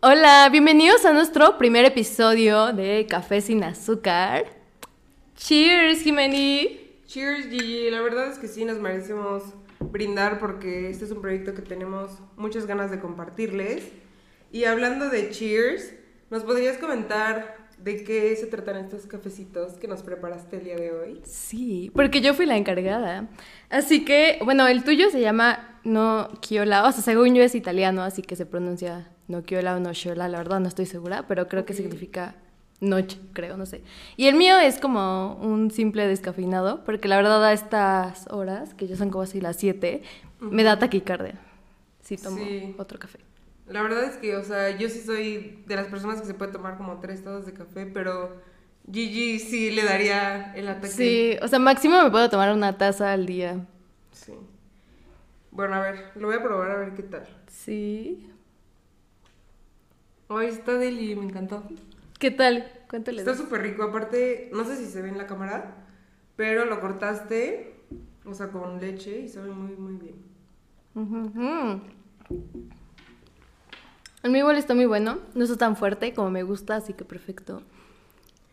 Hola, 0.00 0.48
bienvenidos 0.52 1.04
a 1.04 1.12
nuestro 1.12 1.58
primer 1.58 1.84
episodio 1.84 2.72
de 2.72 3.04
Café 3.10 3.40
sin 3.40 3.64
azúcar. 3.64 4.44
Cheers, 5.34 6.02
Jimeni. 6.02 7.00
Cheers, 7.04 7.48
Gigi. 7.48 7.90
La 7.90 8.00
verdad 8.00 8.30
es 8.30 8.38
que 8.38 8.46
sí 8.46 8.64
nos 8.64 8.78
merecemos 8.78 9.42
brindar 9.80 10.38
porque 10.38 10.88
este 10.88 11.04
es 11.04 11.10
un 11.10 11.20
proyecto 11.20 11.52
que 11.52 11.62
tenemos 11.62 12.12
muchas 12.36 12.64
ganas 12.66 12.92
de 12.92 13.00
compartirles. 13.00 13.88
Y 14.52 14.66
hablando 14.66 15.08
de 15.08 15.30
Cheers, 15.30 15.94
¿nos 16.30 16.44
podrías 16.44 16.78
comentar 16.78 17.56
de 17.78 18.04
qué 18.04 18.36
se 18.36 18.46
tratan 18.46 18.76
estos 18.76 19.06
cafecitos 19.06 19.74
que 19.74 19.88
nos 19.88 20.02
preparaste 20.02 20.58
el 20.58 20.64
día 20.64 20.76
de 20.76 20.92
hoy? 20.92 21.20
Sí, 21.24 21.90
porque 21.92 22.20
yo 22.20 22.34
fui 22.34 22.46
la 22.46 22.56
encargada. 22.56 23.26
Así 23.68 24.04
que, 24.04 24.38
bueno, 24.44 24.68
el 24.68 24.84
tuyo 24.84 25.10
se 25.10 25.20
llama 25.20 25.77
no 25.88 26.28
Chiola, 26.40 26.86
o 26.86 26.92
sea, 26.92 27.02
según 27.02 27.34
yo 27.34 27.42
es 27.42 27.54
italiano, 27.54 28.02
así 28.02 28.22
que 28.22 28.36
se 28.36 28.46
pronuncia 28.46 29.08
no 29.26 29.40
Chiola 29.42 29.76
o 29.76 29.80
no 29.80 29.92
Chiola, 29.92 30.28
la 30.28 30.38
verdad 30.38 30.60
no 30.60 30.68
estoy 30.68 30.86
segura, 30.86 31.26
pero 31.26 31.48
creo 31.48 31.64
que 31.64 31.74
significa 31.74 32.34
noche, 32.80 33.18
creo, 33.32 33.56
no 33.56 33.66
sé. 33.66 33.82
Y 34.16 34.26
el 34.28 34.36
mío 34.36 34.58
es 34.58 34.78
como 34.78 35.34
un 35.42 35.70
simple 35.70 36.06
descafeinado, 36.06 36.84
porque 36.84 37.08
la 37.08 37.16
verdad 37.16 37.44
a 37.44 37.52
estas 37.52 38.26
horas, 38.30 38.74
que 38.74 38.86
ya 38.86 38.96
son 38.96 39.10
como 39.10 39.22
así 39.22 39.40
las 39.40 39.56
7, 39.56 40.02
me 40.40 40.62
da 40.62 40.78
taquicardia. 40.78 41.34
Si 42.02 42.16
tomo 42.16 42.38
Sí. 42.38 42.74
otro 42.78 42.98
café. 42.98 43.18
La 43.66 43.82
verdad 43.82 44.04
es 44.04 44.16
que, 44.16 44.36
o 44.36 44.44
sea, 44.44 44.70
yo 44.78 44.88
sí 44.88 45.00
soy 45.00 45.62
de 45.66 45.76
las 45.76 45.88
personas 45.88 46.20
que 46.20 46.26
se 46.26 46.34
puede 46.34 46.52
tomar 46.52 46.78
como 46.78 47.00
tres 47.00 47.22
tazas 47.22 47.44
de 47.44 47.52
café, 47.52 47.84
pero 47.86 48.40
Gigi 48.90 49.38
sí 49.40 49.70
le 49.70 49.84
daría 49.84 50.54
el 50.54 50.68
ataque. 50.68 50.88
Sí, 50.88 51.36
o 51.42 51.48
sea, 51.48 51.58
máximo 51.58 52.02
me 52.02 52.10
puedo 52.10 52.30
tomar 52.30 52.52
una 52.54 52.78
taza 52.78 53.12
al 53.12 53.26
día. 53.26 53.66
Sí. 54.12 54.32
Bueno, 55.58 55.74
a 55.74 55.80
ver, 55.80 56.12
lo 56.14 56.28
voy 56.28 56.36
a 56.36 56.40
probar 56.40 56.70
a 56.70 56.76
ver 56.76 56.94
qué 56.94 57.02
tal. 57.02 57.26
Sí. 57.48 58.30
Ay, 60.28 60.46
está 60.46 60.74
deli, 60.74 61.16
me 61.16 61.24
encantó. 61.24 61.64
¿Qué 62.20 62.30
tal? 62.30 62.70
¿Cuánto 62.88 63.10
le 63.10 63.22
Está 63.22 63.34
súper 63.34 63.62
rico, 63.62 63.82
aparte, 63.82 64.50
no 64.52 64.64
sé 64.64 64.76
si 64.76 64.86
se 64.86 65.02
ve 65.02 65.08
en 65.08 65.18
la 65.18 65.26
cámara, 65.26 65.84
pero 66.36 66.64
lo 66.64 66.80
cortaste, 66.80 67.74
o 68.24 68.34
sea, 68.34 68.52
con 68.52 68.80
leche 68.80 69.22
y 69.22 69.28
sabe 69.28 69.50
muy, 69.50 69.74
muy 69.74 69.96
bien. 69.96 70.14
El 74.22 74.30
mío 74.30 74.42
igual 74.42 74.58
está 74.58 74.76
muy 74.76 74.86
bueno, 74.86 75.18
no 75.34 75.42
está 75.42 75.56
tan 75.56 75.74
fuerte 75.74 76.14
como 76.14 76.30
me 76.30 76.44
gusta, 76.44 76.76
así 76.76 76.92
que 76.92 77.04
perfecto. 77.04 77.64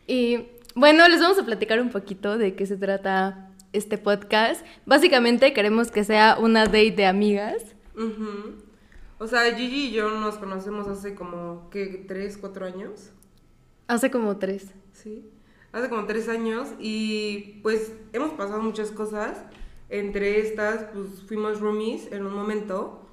Y 0.07 0.47
bueno, 0.73 1.07
les 1.07 1.21
vamos 1.21 1.37
a 1.37 1.45
platicar 1.45 1.79
un 1.81 1.91
poquito 1.91 2.39
de 2.39 2.55
qué 2.55 2.65
se 2.65 2.77
trata 2.77 3.44
este 3.75 3.97
podcast. 3.97 4.65
Básicamente 4.85 5.53
queremos 5.53 5.91
que 5.91 6.03
sea 6.03 6.37
una 6.39 6.65
date 6.65 6.91
de 6.91 7.05
amigas. 7.05 7.75
O 9.17 9.27
sea, 9.27 9.55
Gigi 9.55 9.87
y 9.87 9.91
yo 9.91 10.09
nos 10.19 10.35
conocemos 10.35 10.87
hace 10.87 11.15
como, 11.15 11.69
¿qué? 11.69 12.03
¿Tres, 12.07 12.37
cuatro 12.37 12.65
años? 12.65 13.11
Hace 13.87 14.11
como 14.11 14.37
tres. 14.37 14.73
Sí. 14.93 15.25
Hace 15.71 15.89
como 15.89 16.05
tres 16.05 16.29
años 16.29 16.69
y 16.79 17.59
pues 17.63 17.93
hemos 18.13 18.31
pasado 18.31 18.61
muchas 18.61 18.91
cosas. 18.91 19.37
Entre 19.89 20.39
estas, 20.39 20.85
pues 20.93 21.23
fuimos 21.27 21.59
roomies 21.59 22.11
en 22.11 22.25
un 22.25 22.33
momento 22.33 23.05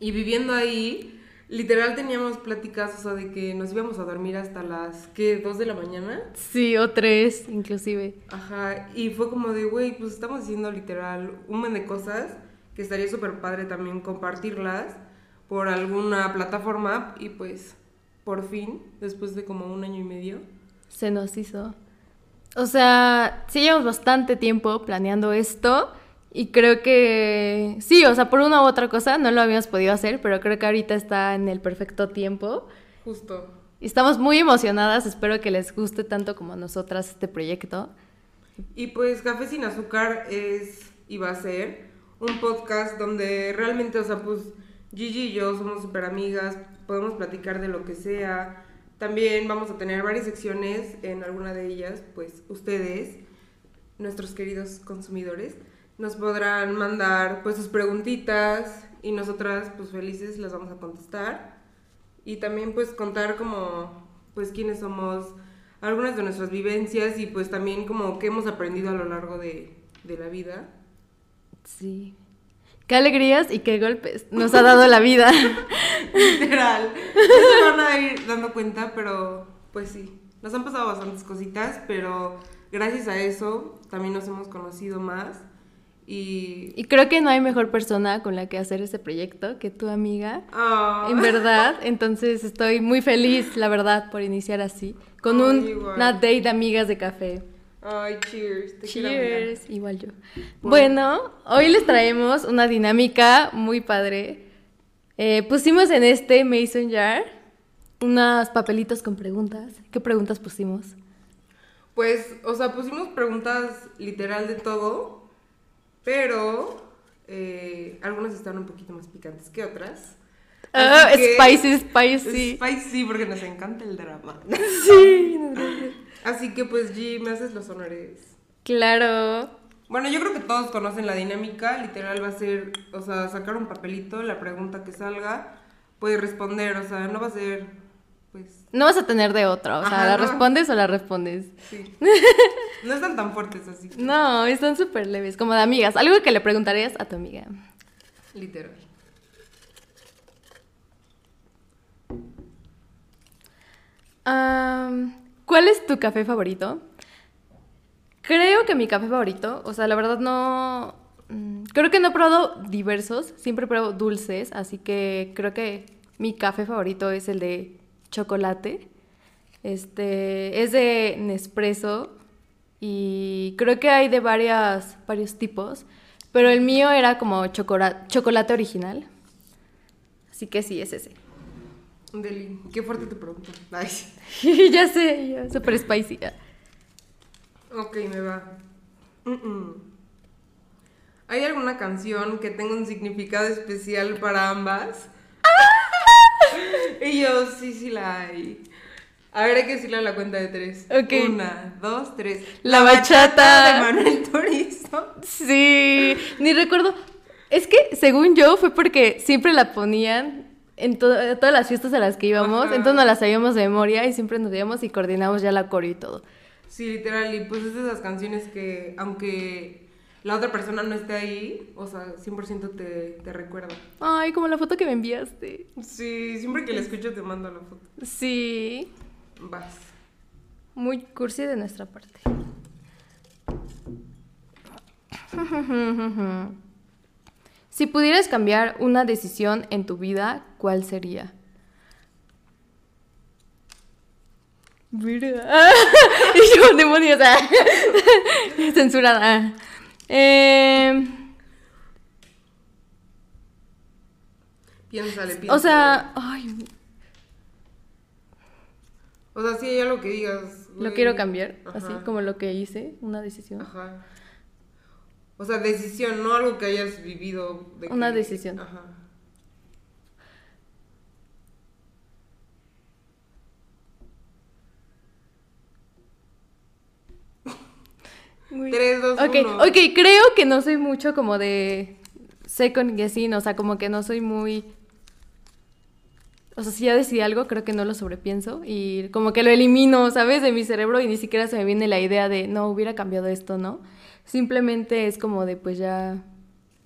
y 0.00 0.10
viviendo 0.10 0.52
ahí, 0.52 1.13
literal 1.48 1.94
teníamos 1.94 2.38
pláticas, 2.38 2.98
o 2.98 3.02
sea, 3.02 3.12
de 3.14 3.30
que 3.32 3.54
nos 3.54 3.72
íbamos 3.72 3.98
a 3.98 4.04
dormir 4.04 4.36
hasta 4.36 4.62
las, 4.62 5.08
¿qué? 5.08 5.38
¿Dos 5.38 5.58
de 5.58 5.66
la 5.66 5.74
mañana? 5.74 6.22
Sí, 6.34 6.76
o 6.76 6.90
tres, 6.90 7.48
inclusive. 7.48 8.14
Ajá, 8.30 8.88
y 8.94 9.10
fue 9.10 9.30
como 9.30 9.52
de, 9.52 9.64
güey, 9.64 9.96
pues 9.98 10.12
estamos 10.12 10.42
haciendo 10.42 10.70
literal 10.70 11.38
un 11.48 11.60
montón 11.60 11.74
de 11.74 11.86
cosas 11.86 12.36
que 12.74 12.82
estaría 12.82 13.08
súper 13.08 13.40
padre 13.40 13.64
también 13.64 14.00
compartirlas 14.00 14.96
por 15.48 15.68
alguna 15.68 16.32
plataforma 16.32 17.14
y 17.18 17.28
pues 17.28 17.76
por 18.24 18.48
fin, 18.48 18.82
después 19.00 19.34
de 19.34 19.44
como 19.44 19.66
un 19.66 19.84
año 19.84 20.00
y 20.00 20.04
medio. 20.04 20.38
Se 20.88 21.10
nos 21.10 21.36
hizo. 21.36 21.74
O 22.56 22.66
sea, 22.66 23.44
sí 23.48 23.60
llevamos 23.60 23.84
bastante 23.84 24.36
tiempo 24.36 24.84
planeando 24.84 25.32
esto 25.32 25.92
y 26.36 26.48
creo 26.48 26.82
que 26.82 27.76
sí, 27.80 28.04
o 28.04 28.14
sea, 28.16 28.28
por 28.28 28.40
una 28.40 28.60
u 28.62 28.64
otra 28.66 28.88
cosa 28.88 29.18
no 29.18 29.30
lo 29.30 29.40
habíamos 29.40 29.68
podido 29.68 29.92
hacer, 29.92 30.20
pero 30.20 30.40
creo 30.40 30.58
que 30.58 30.66
ahorita 30.66 30.96
está 30.96 31.36
en 31.36 31.48
el 31.48 31.60
perfecto 31.60 32.08
tiempo. 32.08 32.66
Justo. 33.04 33.46
Y 33.80 33.86
estamos 33.86 34.18
muy 34.18 34.38
emocionadas, 34.38 35.06
espero 35.06 35.40
que 35.40 35.52
les 35.52 35.72
guste 35.72 36.02
tanto 36.02 36.34
como 36.34 36.54
a 36.54 36.56
nosotras 36.56 37.10
este 37.10 37.28
proyecto. 37.28 37.88
Y 38.74 38.88
pues 38.88 39.22
Café 39.22 39.46
sin 39.46 39.64
azúcar 39.64 40.26
es 40.28 40.90
y 41.06 41.18
va 41.18 41.30
a 41.30 41.36
ser 41.36 41.84
un 42.18 42.40
podcast 42.40 42.98
donde 42.98 43.52
realmente, 43.52 44.00
o 44.00 44.04
sea, 44.04 44.16
pues 44.22 44.40
Gigi 44.92 45.28
y 45.28 45.32
yo 45.34 45.56
somos 45.56 45.82
súper 45.82 46.04
amigas, 46.04 46.58
podemos 46.88 47.12
platicar 47.12 47.60
de 47.60 47.68
lo 47.68 47.84
que 47.84 47.94
sea. 47.94 48.66
También 48.98 49.46
vamos 49.46 49.70
a 49.70 49.78
tener 49.78 50.02
varias 50.02 50.24
secciones, 50.24 50.96
en 51.02 51.22
alguna 51.22 51.54
de 51.54 51.68
ellas, 51.68 52.02
pues 52.16 52.42
ustedes, 52.48 53.18
nuestros 53.98 54.34
queridos 54.34 54.80
consumidores, 54.80 55.54
nos 55.98 56.16
podrán 56.16 56.76
mandar 56.76 57.42
pues 57.42 57.56
sus 57.56 57.68
preguntitas 57.68 58.86
y 59.02 59.12
nosotras 59.12 59.70
pues 59.76 59.90
felices 59.90 60.38
las 60.38 60.52
vamos 60.52 60.70
a 60.72 60.76
contestar. 60.76 61.58
Y 62.24 62.36
también 62.36 62.72
pues 62.74 62.90
contar 62.90 63.36
como 63.36 64.04
pues 64.34 64.50
quiénes 64.50 64.80
somos, 64.80 65.34
algunas 65.80 66.16
de 66.16 66.22
nuestras 66.22 66.50
vivencias 66.50 67.18
y 67.18 67.26
pues 67.26 67.50
también 67.50 67.86
como 67.86 68.18
qué 68.18 68.28
hemos 68.28 68.46
aprendido 68.46 68.90
a 68.90 68.94
lo 68.94 69.04
largo 69.04 69.38
de, 69.38 69.76
de 70.02 70.18
la 70.18 70.28
vida. 70.28 70.68
Sí. 71.64 72.16
Qué 72.86 72.96
alegrías 72.96 73.50
y 73.50 73.60
qué 73.60 73.78
golpes 73.78 74.26
nos 74.30 74.54
ha 74.54 74.62
dado 74.62 74.86
la 74.86 75.00
vida. 75.00 75.30
Literal. 76.14 76.92
No 77.14 77.22
se 77.22 77.70
van 77.70 77.80
a 77.80 77.98
ir 77.98 78.26
dando 78.26 78.52
cuenta, 78.52 78.92
pero 78.94 79.46
pues 79.72 79.90
sí. 79.90 80.18
Nos 80.42 80.52
han 80.52 80.64
pasado 80.64 80.86
bastantes 80.86 81.24
cositas, 81.24 81.80
pero 81.86 82.38
gracias 82.70 83.08
a 83.08 83.18
eso 83.18 83.80
también 83.88 84.12
nos 84.12 84.28
hemos 84.28 84.48
conocido 84.48 85.00
más. 85.00 85.40
Y. 86.06 86.72
Y 86.76 86.84
creo 86.84 87.08
que 87.08 87.20
no 87.20 87.30
hay 87.30 87.40
mejor 87.40 87.70
persona 87.70 88.22
con 88.22 88.36
la 88.36 88.48
que 88.48 88.58
hacer 88.58 88.82
este 88.82 88.98
proyecto 88.98 89.58
que 89.58 89.70
tu 89.70 89.88
amiga. 89.88 90.42
Ah. 90.52 91.08
En 91.10 91.20
verdad, 91.20 91.76
entonces 91.82 92.44
estoy 92.44 92.80
muy 92.80 93.00
feliz, 93.00 93.56
la 93.56 93.68
verdad, 93.68 94.10
por 94.10 94.22
iniciar 94.22 94.60
así, 94.60 94.94
con 95.22 95.40
Ay, 95.40 95.48
un, 95.48 95.68
igual. 95.68 95.96
una 95.96 96.12
date 96.12 96.40
de 96.40 96.48
amigas 96.48 96.88
de 96.88 96.98
café. 96.98 97.42
Ay, 97.82 98.16
cheers. 98.30 98.80
Te 98.80 98.86
quiero. 98.86 99.08
Cheers, 99.08 99.70
igual 99.70 99.98
yo. 99.98 100.08
Bueno, 100.62 101.32
hoy 101.44 101.68
les 101.68 101.84
traemos 101.84 102.44
una 102.44 102.66
dinámica 102.66 103.50
muy 103.52 103.80
padre. 103.80 104.46
Eh, 105.18 105.42
pusimos 105.42 105.90
en 105.90 106.02
este 106.02 106.44
Mason 106.44 106.90
Jar 106.90 107.24
unos 108.00 108.48
papelitos 108.50 109.02
con 109.02 109.16
preguntas. 109.16 109.72
¿Qué 109.90 110.00
preguntas 110.00 110.38
pusimos? 110.38 110.96
Pues, 111.94 112.36
o 112.44 112.54
sea, 112.54 112.72
pusimos 112.72 113.08
preguntas 113.08 113.88
literal 113.98 114.48
de 114.48 114.54
todo, 114.54 115.23
pero 116.04 116.92
eh, 117.26 117.98
algunas 118.02 118.34
están 118.34 118.58
un 118.58 118.66
poquito 118.66 118.92
más 118.92 119.06
picantes 119.08 119.50
que 119.50 119.64
otras. 119.64 120.16
Ah, 120.72 121.10
spicy, 121.14 121.78
spicy. 121.78 122.56
Spicy, 122.56 123.04
porque 123.04 123.26
nos 123.26 123.42
encanta 123.42 123.84
el 123.84 123.96
drama. 123.96 124.40
Sí, 124.84 125.38
Así 126.24 126.54
que 126.54 126.64
pues 126.64 126.96
G, 126.96 127.20
me 127.20 127.30
haces 127.30 127.52
los 127.54 127.68
honores. 127.68 128.36
claro. 128.62 129.50
Bueno, 129.88 130.08
yo 130.08 130.18
creo 130.18 130.32
que 130.32 130.40
todos 130.40 130.70
conocen 130.70 131.04
la 131.06 131.14
dinámica, 131.14 131.76
literal 131.78 132.20
va 132.22 132.28
a 132.28 132.32
ser, 132.32 132.72
o 132.92 133.02
sea, 133.02 133.28
sacar 133.28 133.54
un 133.56 133.66
papelito, 133.66 134.22
la 134.22 134.40
pregunta 134.40 134.82
que 134.82 134.92
salga, 134.92 135.58
puedes 135.98 136.18
responder, 136.20 136.76
o 136.78 136.88
sea, 136.88 137.06
no 137.06 137.20
va 137.20 137.26
a 137.26 137.30
ser, 137.30 137.66
pues, 138.34 138.66
No 138.72 138.86
vas 138.86 138.96
a 138.96 139.06
tener 139.06 139.32
de 139.32 139.46
otra, 139.46 139.78
o 139.78 139.82
sea, 139.86 139.96
Ajá, 139.98 140.06
¿la 140.08 140.16
no. 140.18 140.26
respondes 140.26 140.68
o 140.68 140.74
la 140.74 140.88
respondes? 140.88 141.46
sí. 141.70 141.94
No 142.84 142.92
están 142.92 143.14
tan 143.16 143.32
fuertes 143.32 143.66
así, 143.68 143.88
No, 143.96 144.44
están 144.44 144.76
súper 144.76 145.06
leves, 145.06 145.36
como 145.38 145.54
de 145.54 145.62
amigas. 145.62 145.96
Algo 145.96 146.20
que 146.22 146.32
le 146.32 146.40
preguntarías 146.40 146.92
a 146.98 147.04
tu 147.04 147.14
amiga. 147.16 147.44
literal. 148.34 148.72
¿Cuál 155.44 155.68
es 155.68 155.84
tu 155.86 155.98
café 155.98 156.24
favorito? 156.24 156.80
Creo 158.22 158.64
que 158.64 158.74
mi 158.74 158.86
café 158.86 159.08
favorito, 159.08 159.62
o 159.64 159.72
sea, 159.74 159.86
la 159.86 159.94
verdad 159.94 160.18
no... 160.18 160.94
mm, 161.28 161.64
Creo 161.74 161.90
que 161.90 162.00
no 162.00 162.08
he 162.08 162.12
probado 162.12 162.62
diversos, 162.68 163.34
siempre 163.36 163.66
pruebo 163.66 163.92
dulces, 163.92 164.50
así 164.52 164.78
que 164.78 165.32
creo 165.36 165.52
que 165.52 165.84
mi 166.18 166.34
café 166.34 166.64
favorito 166.64 167.10
es 167.10 167.28
el 167.28 167.38
de 167.38 167.78
chocolate. 168.14 168.88
Este, 169.64 170.62
es 170.62 170.72
de 170.72 171.16
Nespresso 171.18 172.16
y 172.80 173.54
creo 173.58 173.80
que 173.80 173.88
hay 173.90 174.08
de 174.08 174.20
varias, 174.20 174.96
varios 175.06 175.36
tipos, 175.38 175.84
pero 176.32 176.48
el 176.50 176.60
mío 176.60 176.90
era 176.90 177.18
como 177.18 177.44
chocola- 177.46 178.06
chocolate 178.08 178.52
original. 178.52 179.06
Así 180.30 180.46
que 180.46 180.62
sí, 180.62 180.80
es 180.80 180.92
ese. 180.92 181.12
Deli, 182.12 182.60
qué 182.72 182.82
fuerte 182.82 183.06
tu 183.06 183.18
pregunta. 183.18 183.50
Ya 184.72 184.86
sé, 184.88 185.28
ya, 185.30 185.50
súper 185.50 185.78
spicy. 185.78 186.18
Ok, 187.76 187.96
me 188.08 188.20
va. 188.20 188.58
¿Hay 191.26 191.42
alguna 191.42 191.78
canción 191.78 192.38
que 192.38 192.50
tenga 192.50 192.74
un 192.74 192.86
significado 192.86 193.48
especial 193.48 194.18
para 194.20 194.50
ambas? 194.50 195.08
y 197.04 197.20
yo, 197.20 197.46
sí, 197.58 197.72
sí 197.72 197.90
la 197.90 198.20
hay. 198.22 198.60
A 199.32 199.46
ver, 199.46 199.56
hay 199.56 199.66
que 199.66 199.74
decirle 199.76 199.96
a 199.96 200.02
la 200.02 200.14
cuenta 200.14 200.38
de 200.38 200.46
tres. 200.48 200.86
Ok. 200.90 201.12
Una, 201.30 201.74
dos, 201.82 202.16
tres. 202.16 202.44
La 202.62 202.82
bachata. 202.82 203.74
de 203.74 203.80
Manuel 203.80 204.22
Turizo. 204.22 205.14
Sí, 205.22 206.16
ni 206.38 206.52
recuerdo. 206.52 206.94
Es 207.50 207.66
que, 207.66 207.96
según 207.96 208.36
yo, 208.36 208.56
fue 208.56 208.70
porque 208.74 209.20
siempre 209.24 209.52
la 209.52 209.72
ponían 209.72 210.46
en 210.76 210.98
to- 210.98 211.36
todas 211.38 211.52
las 211.52 211.68
fiestas 211.68 211.92
a 211.94 211.98
las 211.98 212.16
que 212.16 212.26
íbamos, 212.28 212.66
Ajá. 212.66 212.74
entonces 212.76 212.94
nos 212.96 213.06
la 213.06 213.16
sabíamos 213.16 213.54
de 213.54 213.62
memoria 213.68 214.04
y 214.06 214.12
siempre 214.12 214.38
nos 214.38 214.52
íbamos 214.52 214.82
y 214.82 214.88
coordinamos 214.88 215.40
ya 215.42 215.52
la 215.52 215.68
coreo 215.68 215.90
y 215.92 215.94
todo. 215.94 216.22
Sí, 216.68 216.86
literal, 216.86 217.32
y 217.34 217.44
pues 217.44 217.62
es 217.62 217.74
de 217.74 217.82
esas 217.88 218.00
canciones 218.00 218.48
que, 218.48 218.94
aunque 218.98 219.83
la 220.24 220.36
otra 220.36 220.50
persona 220.50 220.82
no 220.82 220.94
esté 220.94 221.12
ahí, 221.12 221.72
o 221.76 221.86
sea, 221.86 222.16
100% 222.16 222.74
te, 222.76 223.18
te 223.22 223.32
recuerda. 223.32 223.74
Ay, 224.00 224.32
como 224.32 224.48
la 224.48 224.56
foto 224.58 224.76
que 224.76 224.86
me 224.86 224.92
enviaste. 224.92 225.66
Sí, 225.82 226.38
siempre 226.38 226.64
que 226.64 226.72
la 226.72 226.80
escucho 226.80 227.12
te 227.12 227.22
mando 227.22 227.50
la 227.50 227.60
foto. 227.60 227.86
Sí, 228.02 228.90
Vas. 229.38 229.76
muy 230.74 231.02
cursi 231.02 231.44
de 231.44 231.56
nuestra 231.56 231.86
parte. 231.86 232.20
Si 237.70 237.86
pudieras 237.88 238.28
cambiar 238.28 238.76
una 238.78 239.04
decisión 239.04 239.66
en 239.70 239.84
tu 239.84 239.96
vida, 239.96 240.46
¿cuál 240.58 240.84
sería? 240.84 241.34
Mira. 244.92 245.28
y 246.36 246.56
yo, 246.56 246.76
demonios. 246.76 247.18
ah. 247.20 247.36
Censurada. 248.74 249.52
Eh, 250.08 251.08
Piénsale, 254.90 255.34
piénsale. 255.36 255.50
o 255.52 255.58
sea, 255.58 256.12
ay, 256.14 256.56
O 259.32 259.42
sea, 259.42 259.56
sí 259.58 259.66
hay 259.66 259.80
algo 259.80 260.00
que 260.00 260.08
digas. 260.08 260.68
lo 260.78 260.92
quiero 260.94 261.16
cambiar, 261.16 261.56
Ajá. 261.64 261.78
así 261.78 261.92
como 262.04 262.20
lo 262.20 262.38
que 262.38 262.52
hice, 262.52 262.94
una 263.00 263.20
decisión. 263.20 263.62
Ajá. 263.62 264.04
O 265.36 265.44
sea, 265.44 265.58
decisión, 265.58 266.22
no 266.22 266.34
algo 266.34 266.58
que 266.58 266.66
hayas 266.66 267.02
vivido. 267.02 267.72
de 267.80 267.88
Una 267.88 268.10
que- 268.12 268.18
decisión. 268.18 268.60
Ajá. 268.60 268.82
Uy. 278.54 278.70
Tres, 278.70 279.02
dos, 279.02 279.18
Ok, 279.20 279.36
uno. 279.40 279.56
ok, 279.58 279.76
creo 279.94 280.22
que 280.36 280.44
no 280.44 280.62
soy 280.62 280.76
mucho 280.76 281.14
como 281.14 281.38
de 281.38 281.96
second 282.46 282.96
guessing, 282.96 283.34
o 283.34 283.40
sea, 283.40 283.56
como 283.56 283.78
que 283.78 283.88
no 283.88 284.02
soy 284.02 284.20
muy... 284.20 284.64
O 286.56 286.62
sea, 286.62 286.70
si 286.70 286.84
ya 286.84 286.94
decidí 286.94 287.20
algo, 287.20 287.48
creo 287.48 287.64
que 287.64 287.72
no 287.72 287.84
lo 287.84 287.94
sobrepienso 287.94 288.60
y 288.64 289.08
como 289.08 289.32
que 289.32 289.42
lo 289.42 289.50
elimino, 289.50 290.08
¿sabes? 290.12 290.40
De 290.40 290.52
mi 290.52 290.62
cerebro 290.62 291.00
y 291.00 291.08
ni 291.08 291.16
siquiera 291.16 291.48
se 291.48 291.56
me 291.56 291.64
viene 291.64 291.88
la 291.88 291.98
idea 291.98 292.28
de, 292.28 292.46
no, 292.46 292.68
hubiera 292.68 292.94
cambiado 292.94 293.26
esto, 293.26 293.58
¿no? 293.58 293.80
Simplemente 294.24 295.08
es 295.08 295.18
como 295.18 295.46
de, 295.46 295.56
pues 295.56 295.78
ya 295.78 296.22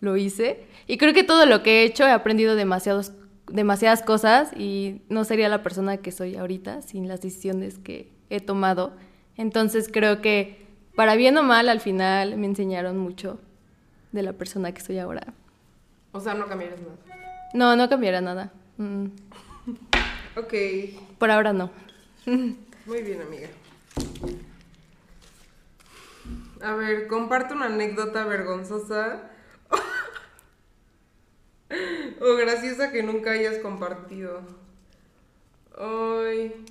lo 0.00 0.16
hice. 0.16 0.64
Y 0.86 0.96
creo 0.96 1.12
que 1.12 1.22
todo 1.22 1.44
lo 1.44 1.62
que 1.62 1.82
he 1.82 1.84
hecho 1.84 2.06
he 2.06 2.10
aprendido 2.10 2.54
demasiados, 2.56 3.12
demasiadas 3.50 4.02
cosas 4.02 4.52
y 4.56 5.02
no 5.10 5.24
sería 5.24 5.50
la 5.50 5.62
persona 5.62 5.98
que 5.98 6.12
soy 6.12 6.36
ahorita 6.36 6.80
sin 6.80 7.06
las 7.06 7.20
decisiones 7.20 7.78
que 7.78 8.10
he 8.30 8.40
tomado. 8.40 8.96
Entonces 9.36 9.90
creo 9.92 10.22
que 10.22 10.66
para 10.98 11.14
bien 11.14 11.38
o 11.38 11.44
mal 11.44 11.68
al 11.68 11.78
final 11.78 12.36
me 12.36 12.48
enseñaron 12.48 12.98
mucho 12.98 13.38
de 14.10 14.24
la 14.24 14.32
persona 14.32 14.74
que 14.74 14.80
soy 14.80 14.98
ahora. 14.98 15.32
O 16.10 16.18
sea, 16.18 16.34
no 16.34 16.48
cambiarías 16.48 16.80
nada. 16.80 16.96
No, 17.54 17.76
no 17.76 17.88
cambiará 17.88 18.20
nada. 18.20 18.50
Mm, 18.78 19.04
Ok. 20.36 20.54
por 21.18 21.30
ahora 21.30 21.52
no. 21.52 21.70
Muy 22.26 23.02
bien, 23.02 23.22
amiga. 23.22 23.48
A 26.64 26.74
ver, 26.74 27.06
comparte 27.06 27.54
una 27.54 27.66
anécdota 27.66 28.24
vergonzosa 28.24 29.30
o 32.20 32.34
graciosa 32.34 32.90
que 32.90 33.04
nunca 33.04 33.30
hayas 33.30 33.58
compartido. 33.58 34.40
Ay. 35.78 36.64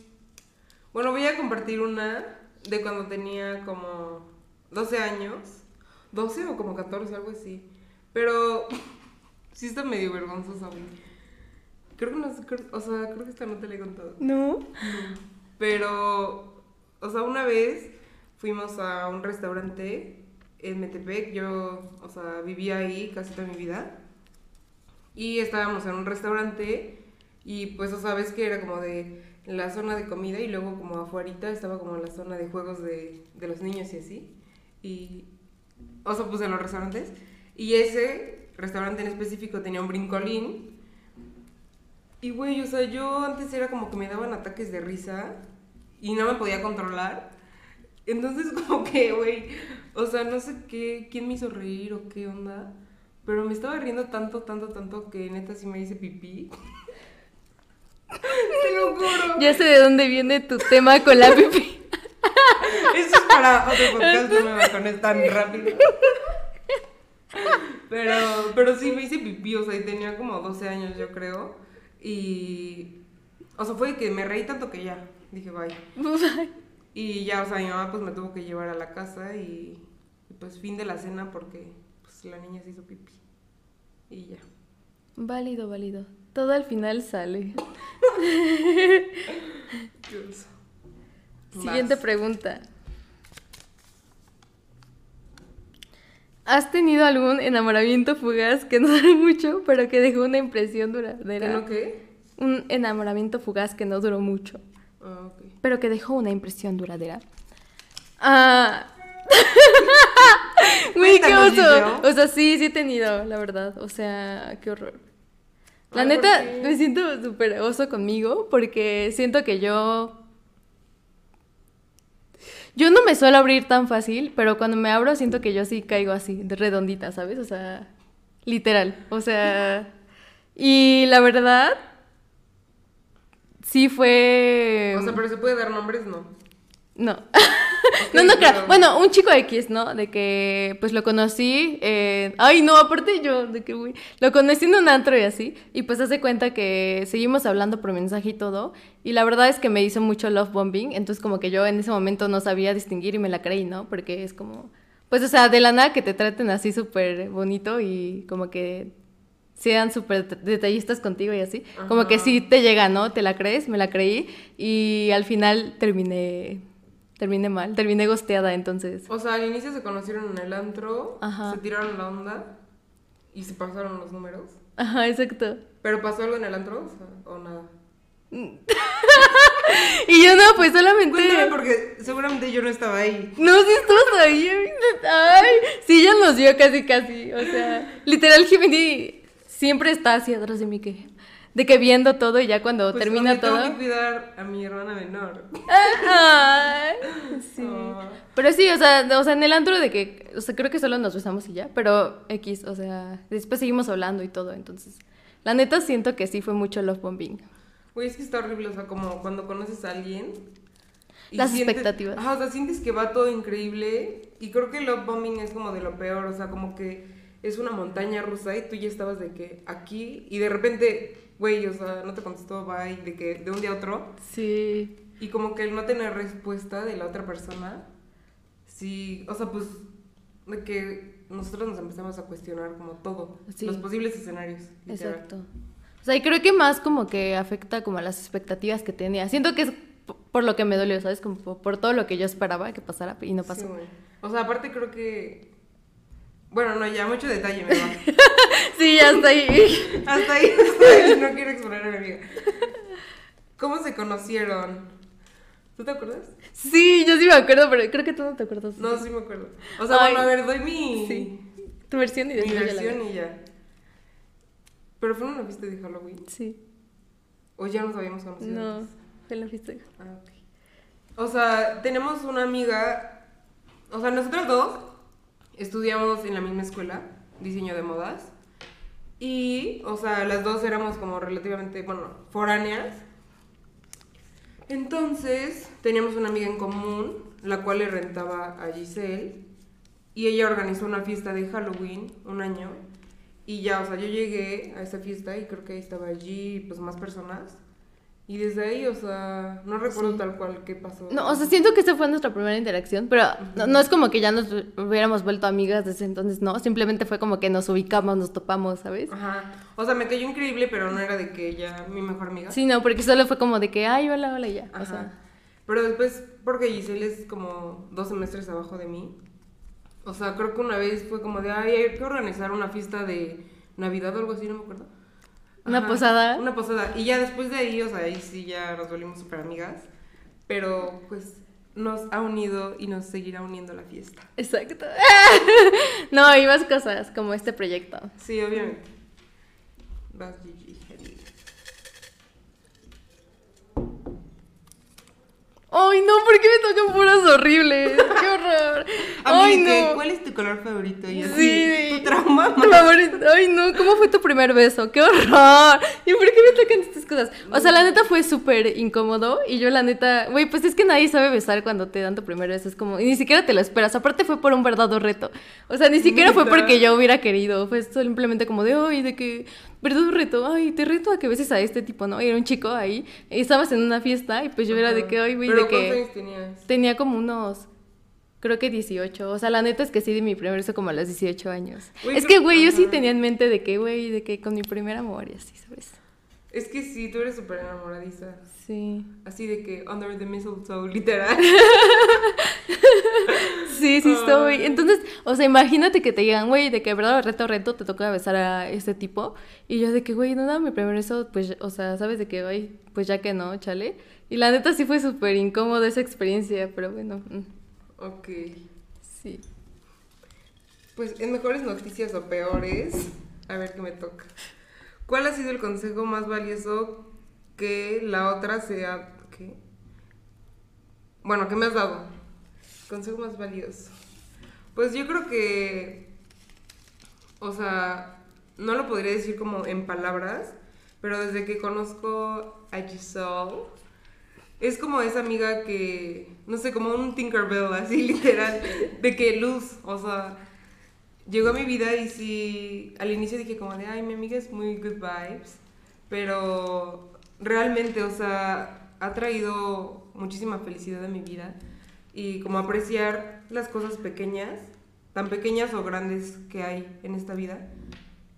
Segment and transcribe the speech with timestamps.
[0.92, 2.37] Bueno, voy a compartir una
[2.70, 4.28] de cuando tenía como
[4.72, 5.64] 12 años.
[6.12, 7.64] 12 o como 14, algo así.
[8.14, 8.68] Pero
[9.52, 10.84] sí está medio vergonzosa, güey.
[11.98, 14.16] Creo que no o sea, creo que esta no te la he contado.
[14.20, 14.60] No.
[15.58, 16.64] Pero,
[17.00, 17.90] o sea, una vez
[18.38, 20.24] fuimos a un restaurante
[20.60, 21.34] en Metepec.
[21.34, 24.00] Yo, o sea, vivía ahí casi toda mi vida.
[25.16, 27.04] Y estábamos en un restaurante
[27.44, 30.78] y pues, o sea, ves que era como de la zona de comida y luego
[30.78, 34.36] como afuerita estaba como la zona de juegos de, de los niños y así.
[34.84, 35.26] Y,
[36.04, 37.14] o sea, pues en los restaurantes.
[37.56, 40.78] Y ese restaurante en específico tenía un brincolín.
[42.20, 45.36] Y güey, o sea, yo antes era como que me daban ataques de risa
[46.02, 47.32] y no me podía controlar.
[48.06, 49.48] Entonces como que, güey,
[49.94, 52.74] o sea, no sé qué, quién me hizo reír o qué onda,
[53.26, 56.50] pero me estaba riendo tanto, tanto, tanto que neta sí me hice pipí.
[58.64, 59.40] Te lo juro.
[59.40, 61.82] Ya sé de dónde viene tu tema con la pipí.
[62.96, 65.78] Eso es para otro podcast, no me bajones tan rápido.
[67.90, 68.16] Pero,
[68.56, 71.56] pero sí me hice pipí, o sea, y tenía como 12 años, yo creo.
[72.02, 73.02] Y.
[73.58, 75.10] O sea, fue que me reí tanto que ya.
[75.32, 75.74] Dije, bye.
[76.94, 79.78] Y ya, o sea, mi mamá pues me tuvo que llevar a la casa y,
[80.30, 81.72] y, pues fin de la cena porque
[82.02, 83.14] pues la niña se hizo pipí.
[84.10, 84.38] Y ya.
[85.16, 86.06] Válido, válido.
[86.38, 87.56] Todo al final sale.
[90.12, 90.46] Dios.
[91.60, 92.62] Siguiente pregunta.
[96.46, 100.98] ¿Has tenido algún enamoramiento fugaz que no duró mucho, pero que dejó una impresión ¿Qué
[101.00, 101.48] duradera?
[101.54, 102.06] no qué?
[102.38, 104.62] Un enamoramiento fugaz que no duró mucho,
[105.02, 105.42] Ah, ok.
[105.62, 107.20] pero que dejó una impresión duradera.
[108.20, 108.86] Ah.
[110.96, 112.00] Güey, qué oso.
[112.04, 113.76] O sea, sí, sí he tenido, la verdad.
[113.80, 115.07] O sea, qué horror.
[115.92, 120.24] La Ay, ¿por neta, me siento súper oso conmigo porque siento que yo.
[122.76, 125.82] Yo no me suelo abrir tan fácil, pero cuando me abro siento que yo sí
[125.82, 127.40] caigo así, de redondita, ¿sabes?
[127.40, 127.88] O sea,
[128.46, 129.06] literal.
[129.10, 129.94] O sea.
[130.56, 131.74] Y la verdad.
[133.64, 134.96] Sí fue.
[135.00, 136.26] O sea, pero se puede dar nombres, no.
[136.96, 137.18] No.
[138.14, 138.56] No, no, claro.
[138.58, 139.94] pero- Bueno, un chico X, ¿no?
[139.96, 141.80] De que, pues lo conocí.
[141.82, 143.74] eh, Ay, no, aparte yo, de que.
[144.20, 145.56] Lo conocí en un antro y así.
[145.74, 148.74] Y pues hace cuenta que seguimos hablando por mensaje y todo.
[149.04, 150.94] Y la verdad es que me hizo mucho love bombing.
[150.94, 153.88] Entonces, como que yo en ese momento no sabía distinguir y me la creí, ¿no?
[153.90, 154.70] Porque es como.
[155.10, 158.92] Pues, o sea, de la nada que te traten así súper bonito y como que
[159.56, 161.64] sean súper detallistas contigo y así.
[161.88, 163.12] Como que sí te llega, ¿no?
[163.12, 166.60] Te la crees, me la creí y al final terminé,
[167.18, 169.06] terminé mal, terminé gosteada, entonces.
[169.10, 171.52] O sea, al inicio se conocieron en el antro, Ajá.
[171.52, 172.58] se tiraron la onda
[173.34, 174.52] y se pasaron los números.
[174.76, 175.58] Ajá, exacto.
[175.82, 177.64] ¿Pero pasó algo en el antro o, sea, o nada?
[180.08, 181.12] Y yo no, pues solamente...
[181.12, 183.34] Cuéntame porque seguramente yo no estaba ahí.
[183.38, 184.50] No, sí estabas ahí.
[185.04, 185.46] Ay,
[185.86, 187.34] sí, ya nos vio casi, casi.
[187.34, 191.08] O sea, literal, Jimmy siempre está así atrás de mí, que,
[191.58, 193.60] de que viendo todo y ya cuando Pues, termina donde todo.
[193.64, 195.44] Tengo que cuidar a mi hermana menor.
[196.08, 196.96] Ay,
[197.56, 197.64] sí.
[197.66, 198.10] Ah.
[198.36, 200.78] Pero sí, o sea, o sea, en el antro de que, o sea, creo que
[200.78, 205.00] solo nos besamos y ya, pero X, o sea, después seguimos hablando y todo, entonces,
[205.44, 207.42] la neta siento que sí fue mucho love bombing.
[207.96, 210.34] Güey, es que está horrible, o sea, como cuando conoces a alguien.
[211.32, 212.18] Las sientes- expectativas.
[212.20, 214.30] Ajá, o sea, sientes que va todo increíble.
[214.40, 217.17] Y creo que el love bombing es como de lo peor, o sea, como que
[217.44, 221.66] es una montaña rusa y tú ya estabas de que aquí y de repente, güey,
[221.68, 224.14] o sea, no te contestó, bye, de que de un día a otro.
[224.32, 224.96] Sí.
[225.20, 227.88] Y como que el no tener respuesta de la otra persona,
[228.66, 229.66] sí, o sea, pues,
[230.46, 233.66] de que nosotros nos empezamos a cuestionar como todo, Sí.
[233.66, 234.62] los posibles escenarios.
[234.86, 235.14] literal.
[235.16, 235.36] Exacto.
[236.02, 239.28] O sea, y creo que más como que afecta como a las expectativas que tenía.
[239.28, 239.74] Siento que es
[240.32, 241.20] por lo que me dolió, ¿sabes?
[241.20, 243.68] Como por, todo lo que yo esperaba que pasara y no Sí, pasó.
[243.68, 243.84] güey.
[244.22, 245.52] o sea, aparte creo que,
[246.52, 247.90] bueno, no, ya mucho detalle me va.
[248.78, 250.04] Sí, ya está ahí.
[250.06, 252.20] Hasta ahí, hasta ahí, no quiero exponer a mi amiga.
[253.58, 254.88] ¿Cómo se conocieron?
[255.76, 256.30] ¿Tú te acuerdas?
[256.54, 258.78] Sí, yo sí me acuerdo, pero creo que tú no te acuerdas.
[258.78, 259.50] No, sí me acuerdo.
[259.80, 260.14] O sea, Ay.
[260.14, 261.40] bueno, a ver, doy mi, Sí.
[261.90, 263.40] Tu versión y mi versión y ya.
[265.00, 266.24] Pero fue una fiesta de Halloween.
[266.28, 266.58] Sí.
[267.56, 268.54] O ya nos habíamos conocido.
[268.54, 268.90] No, antes?
[269.28, 269.74] fue en la fiesta.
[270.00, 270.30] Ah, ok.
[271.18, 273.26] O sea, tenemos una amiga.
[273.92, 274.80] O sea, nosotros dos
[275.58, 277.02] estudiamos en la misma escuela,
[277.42, 278.32] diseño de modas.
[279.20, 282.96] Y, o sea, las dos éramos como relativamente, bueno, foráneas.
[284.70, 289.36] Entonces, teníamos una amiga en común, la cual le rentaba a Giselle.
[290.14, 292.70] Y ella organizó una fiesta de Halloween un año.
[293.46, 296.66] Y ya, o sea, yo llegué a esa fiesta y creo que ahí estaba allí
[296.68, 297.58] pues más personas.
[298.30, 300.18] Y desde ahí, o sea, no recuerdo Sí.
[300.18, 301.08] tal cual qué pasó.
[301.14, 303.24] No, o sea, siento que esa fue nuestra primera interacción, pero
[303.56, 306.60] no, no es como que ya nos hubiéramos vuelto amigas desde entonces, no.
[306.60, 309.10] Simplemente fue como que nos ubicamos, nos topamos, ¿sabes?
[309.14, 309.54] Ajá.
[309.78, 312.52] O sea, me cayó increíble, pero no era de que ella, mi mejor amiga.
[312.52, 314.70] Sí, no, porque solo fue como de que, ay, hola, hola, ya.
[314.74, 314.84] Ajá.
[314.84, 315.20] O sea,
[315.66, 319.18] Pero después, porque Giselle es como dos semestres abajo de mí.
[320.04, 323.04] O sea, creo que una vez fue como de, ay, hay que organizar una fiesta
[323.06, 323.46] de
[323.78, 324.86] Navidad o algo así, no me acuerdo.
[325.68, 326.38] Una posada.
[326.38, 326.94] Una posada.
[326.96, 329.84] Y ya después de ahí, o sea, ahí sí ya nos volvimos súper amigas.
[330.48, 331.36] Pero pues
[331.76, 334.22] nos ha unido y nos seguirá uniendo la fiesta.
[334.38, 334.86] exacto.
[336.12, 338.00] no, hay más cosas como este proyecto.
[338.18, 338.90] Sí, obviamente.
[340.14, 340.80] Vas, Gigi.
[345.70, 347.92] Ay, no, ¿por qué me tocan puras horribles?
[347.98, 348.86] ¡Qué horror!
[349.26, 349.96] Ay, no.
[349.96, 351.10] ¿cuál es tu color favorito?
[351.12, 351.98] Y así, Sí.
[351.98, 352.56] tu trauma.
[352.56, 353.18] Tu favorito.
[353.36, 354.90] Ay, no, ¿cómo fue tu primer beso?
[354.94, 355.80] ¡Qué horror!
[356.06, 357.32] ¿Y por qué me tocan estas cosas?
[357.52, 360.86] O sea, la neta fue súper incómodo y yo la neta, güey, pues es que
[360.86, 363.54] nadie sabe besar cuando te dan tu primer beso, es como, y ni siquiera te
[363.54, 365.32] lo esperas, aparte fue por un verdadero reto.
[365.68, 369.18] O sea, ni siquiera fue porque yo hubiera querido, fue simplemente como de, ay, de
[369.18, 369.46] que,
[369.88, 372.22] verdadero reto, ay, te reto a que beses a este tipo, ¿no?
[372.22, 375.20] Y era un chico ahí, estabas en una fiesta y pues yo era de que,
[375.20, 376.00] ay, güey, ¿Pero de cuántos que...
[376.00, 376.68] años tenías?
[376.68, 377.68] Tenía como unos.
[378.40, 379.32] Creo que 18.
[379.32, 381.50] O sea, la neta es que sí di mi primer beso como a los 18
[381.50, 381.92] años.
[382.14, 384.62] Es que, güey, yo sí tenía en mente de que, güey, de que con mi
[384.62, 385.92] primer amor y así, ¿sabes?
[386.58, 388.36] Es que sí, tú eres súper enamoradiza.
[388.66, 389.06] Sí.
[389.26, 391.38] Así de que under the mistletoe, literal.
[393.78, 394.64] Sí, sí estoy.
[394.64, 398.10] Entonces, o sea, imagínate que te digan, güey, de que verdad reto reto te toca
[398.10, 399.36] besar a este tipo.
[399.68, 402.28] Y yo de que, güey, no, no, mi primer beso, pues, o sea, ¿sabes de
[402.28, 402.72] que, güey?
[402.94, 403.98] Pues ya que no, chale.
[404.32, 408.30] Y la neta sí fue súper incómoda esa experiencia, pero bueno, mm, ok.
[409.04, 409.40] sí.
[410.96, 413.10] Pues en mejores noticias o peores,
[413.48, 414.26] a ver qué me toca.
[415.08, 417.06] ¿Cuál ha sido el consejo más valioso
[417.56, 419.14] que la otra sea...
[419.32, 419.56] ¿Qué?
[421.24, 422.06] Bueno, ¿qué me has dado?
[422.90, 423.90] Consejo más valioso.
[424.76, 426.10] Pues yo creo que...
[427.40, 428.22] O sea,
[428.58, 430.54] no lo podría decir como en palabras,
[431.00, 433.64] pero desde que conozco a Giselle,
[434.60, 438.62] es como esa amiga que, no sé, como un Tinkerbell, así literal,
[439.02, 440.38] de que luz, o sea,
[441.30, 444.52] llegó a mi vida y sí, al inicio dije como de, ay, mi amiga es
[444.52, 445.58] muy good vibes,
[446.10, 451.56] pero realmente, o sea, ha traído muchísima felicidad a mi vida
[452.14, 454.60] y como apreciar las cosas pequeñas,
[455.14, 457.72] tan pequeñas o grandes que hay en esta vida.